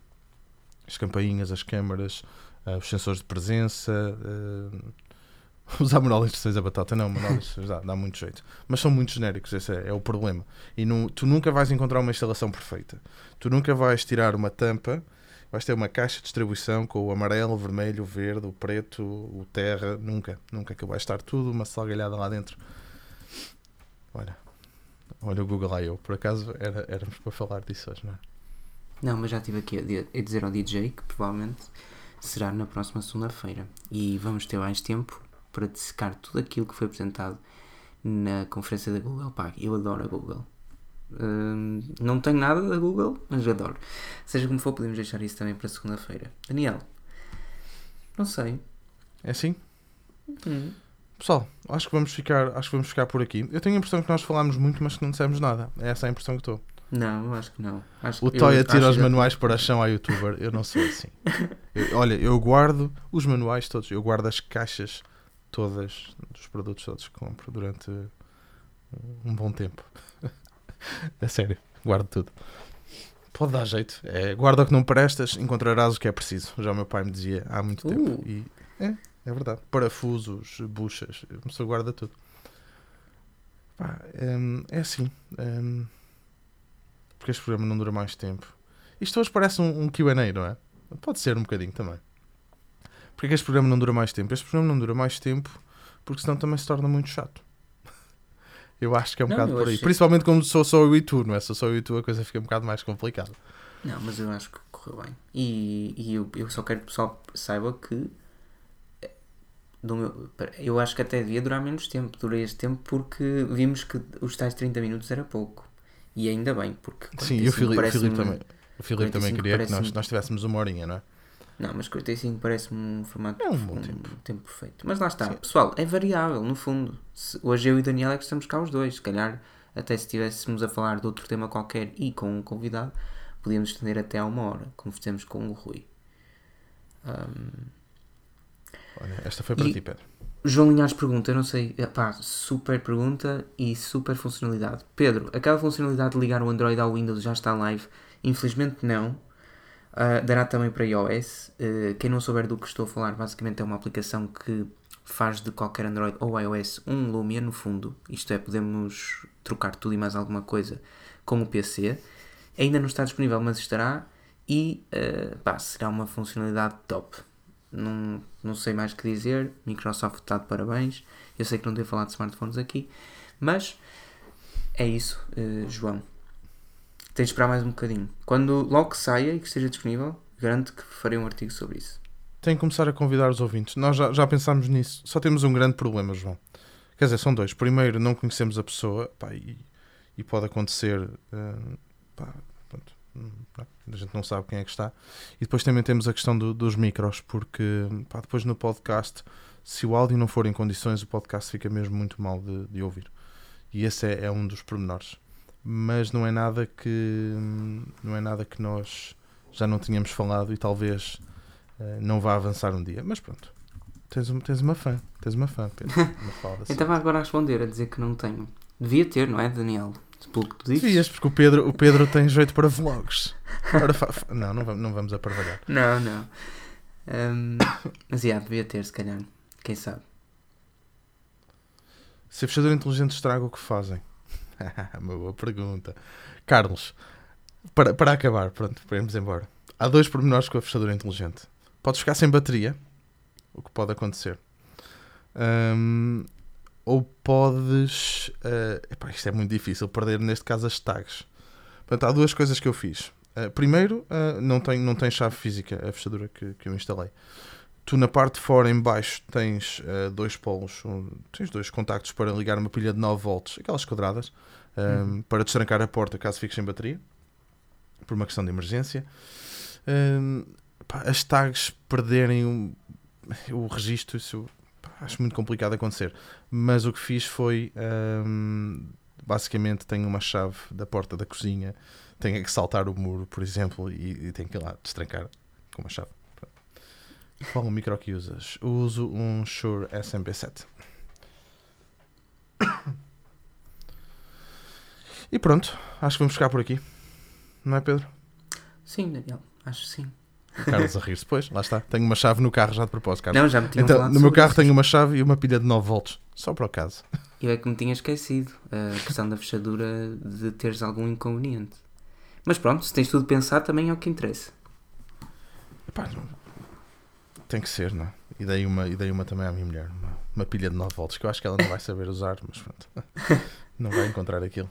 [0.86, 2.24] As campainhas, as câmaras,
[2.66, 4.92] ah, os sensores de presença, ah,
[5.78, 8.44] Usar manual de instruções a batata, não, manual dá, dá muito jeito.
[8.66, 10.44] Mas são muito genéricos, esse é, é o problema.
[10.76, 10.84] E
[11.14, 13.00] tu nunca vais encontrar uma instalação perfeita.
[13.38, 15.02] Tu nunca vais tirar uma tampa,
[15.52, 19.02] vais ter uma caixa de distribuição com o amarelo, o vermelho, o verde, o preto,
[19.02, 19.96] o terra.
[19.96, 22.56] Nunca, nunca que vai estar tudo uma salgalhada lá dentro.
[24.12, 24.36] Olha,
[25.22, 25.98] olha o Google I.O.
[25.98, 28.18] Por acaso era, éramos para falar disso hoje, não é?
[29.02, 31.62] Não, mas já estive aqui a, a dizer ao DJ que provavelmente
[32.20, 33.66] será na próxima segunda-feira.
[33.90, 35.20] E vamos ter mais tempo
[35.52, 37.38] para dissecar tudo aquilo que foi apresentado
[38.04, 39.30] na conferência da Google.
[39.30, 40.46] Pá, eu adoro a Google.
[41.18, 43.76] Hum, não tenho nada da Google, mas adoro.
[44.24, 46.32] Seja como for, podemos deixar isso também para segunda-feira.
[46.46, 46.78] Daniel,
[48.16, 48.60] não sei.
[49.24, 49.54] É assim?
[50.46, 50.72] Hum,
[51.20, 53.46] Pessoal, acho que vamos ficar, acho que vamos ficar por aqui.
[53.52, 55.70] Eu tenho a impressão que nós falámos muito, mas que não dissemos nada.
[55.78, 56.60] É essa a impressão que estou.
[56.90, 57.84] Não, acho que não.
[58.02, 60.36] Acho O que- Toy eu atira acho os manuais para a chão à youtuber.
[60.40, 61.08] Eu não sou assim.
[61.74, 63.90] Eu- olha, eu guardo os manuais todos.
[63.92, 65.02] Eu guardo as caixas
[65.52, 67.90] todas dos produtos todos que compro durante
[69.24, 69.84] um bom tempo.
[71.20, 72.32] É sério, guardo tudo.
[73.34, 74.00] Pode dar jeito.
[74.02, 76.54] É, guarda o que não prestas, encontrarás o que é preciso.
[76.58, 77.90] Já o meu pai me dizia há muito Uh.
[77.90, 78.22] tempo.
[78.26, 78.44] E
[78.80, 78.94] é,
[79.24, 79.60] é verdade.
[79.70, 82.12] Parafusos, buchas, a pessoa guarda tudo.
[83.76, 85.10] Pá, hum, é assim.
[85.38, 85.86] hum,
[87.18, 88.46] porque este programa não dura mais tempo.
[89.00, 90.56] Isto hoje parece um, um QA, não é?
[91.00, 91.98] Pode ser um bocadinho também.
[93.14, 94.32] Porque é que este programa não dura mais tempo?
[94.32, 95.50] Este programa não dura mais tempo
[96.04, 97.42] porque senão também se torna muito chato.
[98.80, 99.74] Eu acho que é um Não, bocado por aí.
[99.74, 101.40] achei- Principalmente como sou só eu e tu, não é?
[101.40, 103.30] Sou só eu e tu, a coisa fica um bocado mais complicada.
[103.84, 105.16] Não, mas eu acho que correu bem.
[105.34, 108.10] E, e eu, eu só quero que o pessoal saiba que
[109.96, 112.16] meu- eu acho que até devia durar menos tempo.
[112.18, 115.66] Durei este tempo porque vimos que os tais 30 minutos era pouco.
[116.14, 118.40] E ainda bem, porque Sim, e o 45 Filipe, o Filipe também.
[118.78, 121.02] O Filipe também 45 queria que nós, nós tivéssemos uma horinha, não é?
[121.58, 124.08] Não, mas 45 parece-me um formato É um bom tempo.
[124.24, 124.86] tempo perfeito.
[124.86, 125.34] Mas lá está, Sim.
[125.36, 126.98] pessoal, é variável, no fundo.
[127.14, 128.94] Se- hoje eu e o Daniel é que estamos cá os dois.
[128.94, 129.42] Se calhar,
[129.76, 132.92] até se estivéssemos a falar de outro tema qualquer e com um convidado,
[133.42, 135.86] podíamos estender até a uma hora, como fizemos com o Rui.
[137.04, 137.68] Ahm,
[138.96, 140.04] Olha, esta foi para E- ti, Pedro.
[140.42, 144.84] João Linhares pergunta, eu não sei, eh, pá, super pergunta e super funcionalidade.
[144.96, 147.86] Pedro, aquela funcionalidade de ligar o Android ao Windows já está live?
[148.24, 149.18] Infelizmente não.
[149.92, 151.52] Ah, dará também para iOS.
[151.58, 154.66] Eh, quem não souber do que estou a falar, basicamente é uma aplicação que
[155.04, 157.94] faz de qualquer Android ou iOS um Lumia no fundo.
[158.08, 160.80] Isto é, podemos trocar tudo e mais alguma coisa
[161.24, 161.98] com o PC.
[162.58, 164.06] Ainda não está disponível, mas estará.
[164.48, 167.18] E eh, pá, será uma funcionalidade top.
[167.72, 169.52] Não, não sei mais o que dizer.
[169.64, 171.04] Microsoft está de parabéns.
[171.38, 172.88] Eu sei que não devo falar de smartphones aqui,
[173.38, 173.78] mas
[174.74, 176.02] é isso, eh, João.
[177.14, 178.08] Tens de esperar mais um bocadinho.
[178.24, 182.00] Quando logo que saia e que esteja disponível, garanto que farei um artigo sobre isso.
[182.40, 183.76] Tem que começar a convidar os ouvintes.
[183.76, 185.02] Nós já, já pensámos nisso.
[185.04, 186.38] Só temos um grande problema, João.
[186.96, 187.52] Quer dizer, são dois.
[187.52, 189.58] Primeiro, não conhecemos a pessoa pá, e,
[190.16, 191.10] e pode acontecer.
[191.32, 191.76] hum,
[192.16, 192.34] pá,
[193.58, 194.92] a gente não sabe quem é que está.
[195.36, 197.64] E depois também temos a questão do- dos micros, porque
[198.08, 199.22] pá, depois no podcast,
[199.64, 202.82] se o áudio não for em condições, o podcast fica mesmo muito mal de, de
[202.82, 203.10] ouvir.
[203.72, 205.16] E esse é, é um dos pormenores.
[205.62, 207.34] Mas não é nada que
[208.02, 209.14] não é nada que nós
[209.52, 211.18] já não tínhamos falado e talvez
[211.78, 213.02] eh, não vá avançar um dia.
[213.04, 213.52] Mas pronto,
[214.08, 215.94] tens, um- tens uma fã, tens uma fã, Pedro.
[216.00, 218.48] Uma Eu estava agora a responder, a dizer que não tenho.
[218.80, 219.92] Devia ter, não é, Daniel?
[220.28, 220.82] Pelo que tu dizes.
[220.82, 223.34] Devias, porque o Pedro, o Pedro tem jeito para vlogs.
[223.94, 225.60] Fa- não, não vamos, não vamos aparvalhar.
[225.66, 226.28] Não, não.
[227.08, 227.58] Ahm,
[228.08, 229.18] mas, yeah, devia ter, se calhar.
[229.64, 230.00] Quem sabe?
[232.28, 234.00] Se a fechadura inteligente estraga o que fazem?
[235.00, 235.96] Uma boa pergunta.
[236.46, 236.94] Carlos,
[237.74, 239.48] para, para acabar, pronto, para irmos embora.
[239.78, 241.42] Há dois pormenores com a fechadura inteligente.
[241.82, 242.76] Podes ficar sem bateria,
[243.54, 244.38] o que pode acontecer.
[245.34, 246.24] Ahm,
[246.84, 248.30] ou podes.
[248.44, 251.24] eh, epá, isto é muito difícil, perder neste caso as tags.
[251.86, 253.12] Portanto, há duas coisas que eu fiz.
[253.36, 257.10] Eh, primeiro, eh, não, tem, não tem chave física a fechadura que, que eu instalei.
[257.84, 262.12] Tu na parte de fora, em baixo, tens eh, dois polos, um- tens dois contactos
[262.12, 264.32] para ligar uma pilha de 9 volts, aquelas quadradas,
[264.76, 267.00] um, para destrancar a porta caso fiques sem bateria,
[268.06, 269.04] por uma questão de emergência.
[269.88, 270.44] Um,
[270.86, 272.76] pá, as tags perderem o,
[273.52, 274.48] o registro, isso
[275.00, 276.14] acho muito complicado acontecer.
[276.50, 277.72] Mas o que fiz foi,
[278.26, 278.88] um,
[279.24, 281.74] basicamente, tenho uma chave da porta da cozinha,
[282.18, 285.28] tenho que saltar o muro, por exemplo, e, e tenho que ir lá destrancar
[285.74, 286.10] com uma chave.
[287.52, 288.58] Qual o micro que usas?
[288.60, 290.66] Uso um Shure SMP7.
[295.32, 296.80] E pronto, acho que vamos ficar por aqui.
[297.64, 298.06] Não é, Pedro?
[298.84, 299.40] Sim, Daniel.
[299.64, 300.12] Acho que sim.
[300.64, 301.24] Carlos a rir-se.
[301.26, 301.80] Pois, lá está.
[301.80, 303.40] Tenho uma chave no carro já de propósito, Carlos.
[303.42, 304.60] Não, já me tinham então, falado no meu sobre carro isso.
[304.60, 306.18] tenho uma chave e uma pilha de 9 volts.
[306.34, 307.04] Só por acaso.
[307.40, 311.76] Eu é que me tinha esquecido a questão da fechadura de teres algum inconveniente.
[312.44, 314.50] Mas pronto, se tens tudo pensado também é o que interessa.
[315.88, 316.40] Epá, não-
[317.48, 318.12] tem que ser, não é?
[318.38, 319.88] E dei uma, e dei uma também à minha mulher.
[320.00, 322.36] Uma, uma pilha de 9 volts que eu acho que ela não vai saber usar,
[322.48, 322.88] mas pronto.
[323.78, 324.70] não vai encontrar aquilo.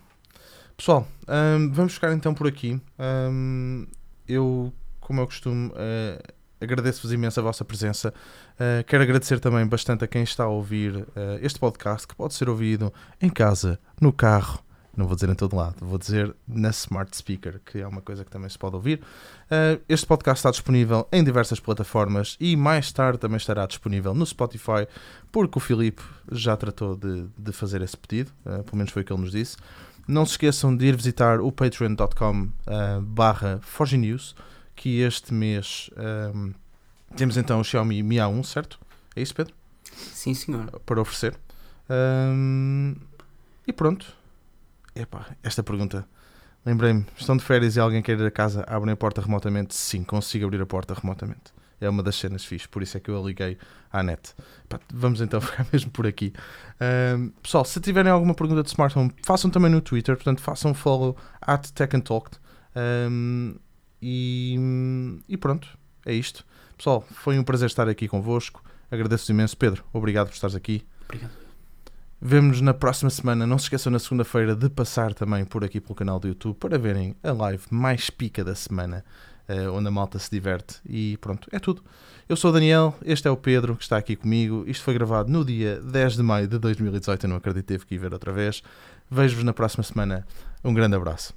[0.77, 2.81] Pessoal, hum, vamos ficar então por aqui.
[2.97, 3.85] Hum,
[4.27, 4.73] eu,
[5.09, 6.21] como eu costumo, eh,
[6.61, 8.13] agradeço-vos imenso a vossa presença.
[8.59, 12.35] Eh, quero agradecer também bastante a quem está a ouvir eh, este podcast, que pode
[12.35, 14.63] ser ouvido em casa, no carro,
[14.95, 18.23] não vou dizer em todo lado, vou dizer na Smart Speaker, que é uma coisa
[18.23, 19.01] que também se pode ouvir.
[19.45, 24.25] Uh, este podcast está disponível em diversas plataformas e mais tarde também estará disponível no
[24.27, 24.87] Spotify,
[25.31, 29.05] porque o Filipe já tratou de, de fazer esse pedido, uh, pelo menos foi o
[29.05, 29.57] que ele nos disse.
[30.07, 34.35] Não se esqueçam de ir visitar o patreon.com uh, barra News,
[34.79, 35.89] que este mês
[36.33, 36.53] um,
[37.13, 38.79] temos então o Xiaomi Mi A1, certo?
[39.13, 39.53] É isso, Pedro?
[39.83, 40.71] Sim, senhor.
[40.85, 41.37] Para oferecer.
[41.89, 42.95] Um,
[43.67, 44.15] e pronto.
[44.95, 46.07] Epá, esta pergunta
[46.65, 49.75] Lembrei-me, estão de férias e alguém quer ir a casa, abrem a porta remotamente?
[49.75, 51.53] Sim, consigo abrir a porta remotamente.
[51.81, 53.57] É uma das cenas fixe, por isso é que eu a liguei
[53.91, 54.33] à net.
[54.67, 56.33] Pá, vamos então ficar mesmo por aqui.
[56.79, 61.17] Ahm, pessoal, se tiverem alguma pergunta de smartphone, façam também no Twitter, portanto façam follow
[61.41, 62.31] at Tech and Talk.
[62.75, 63.55] Ahm,
[64.01, 64.57] e,
[65.27, 65.67] e pronto,
[66.05, 66.45] é isto.
[66.77, 68.63] Pessoal, foi um prazer estar aqui convosco.
[68.89, 69.57] Agradeço imenso.
[69.57, 70.83] Pedro, obrigado por estares aqui.
[71.05, 71.31] Obrigado.
[72.21, 73.47] Vemo-nos na próxima semana.
[73.47, 76.77] Não se esqueçam na segunda-feira de passar também por aqui pelo canal do YouTube para
[76.77, 79.05] verem a live mais pica da semana,
[79.47, 80.81] eh, onde a malta se diverte.
[80.85, 81.83] E pronto, é tudo.
[82.27, 84.65] Eu sou o Daniel, este é o Pedro que está aqui comigo.
[84.67, 87.25] Isto foi gravado no dia 10 de maio de 2018.
[87.25, 88.61] Eu não acredito que teve que ir ver outra vez.
[89.09, 90.27] Vejo-vos na próxima semana.
[90.63, 91.33] Um grande abraço.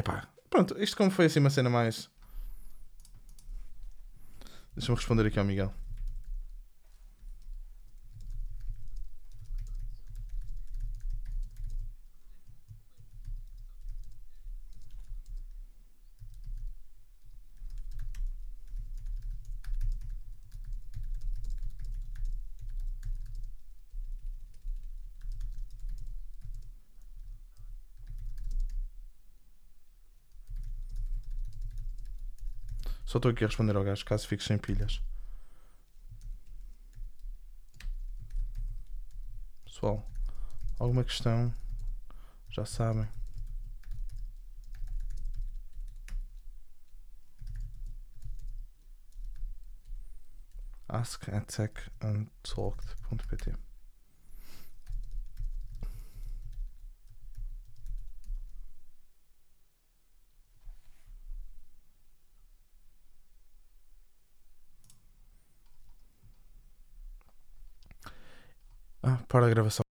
[0.00, 2.08] Epá, pronto, isto como foi assim uma cena mais.
[4.74, 5.74] Deixa-me responder aqui ao Miguel.
[33.10, 35.02] Só estou aqui a responder ao gajo caso fiques sem pilhas.
[39.64, 40.08] Pessoal,
[40.78, 41.52] alguma questão?
[42.50, 43.08] Já sabem.
[50.88, 51.28] Ask
[69.30, 69.89] para a gravação.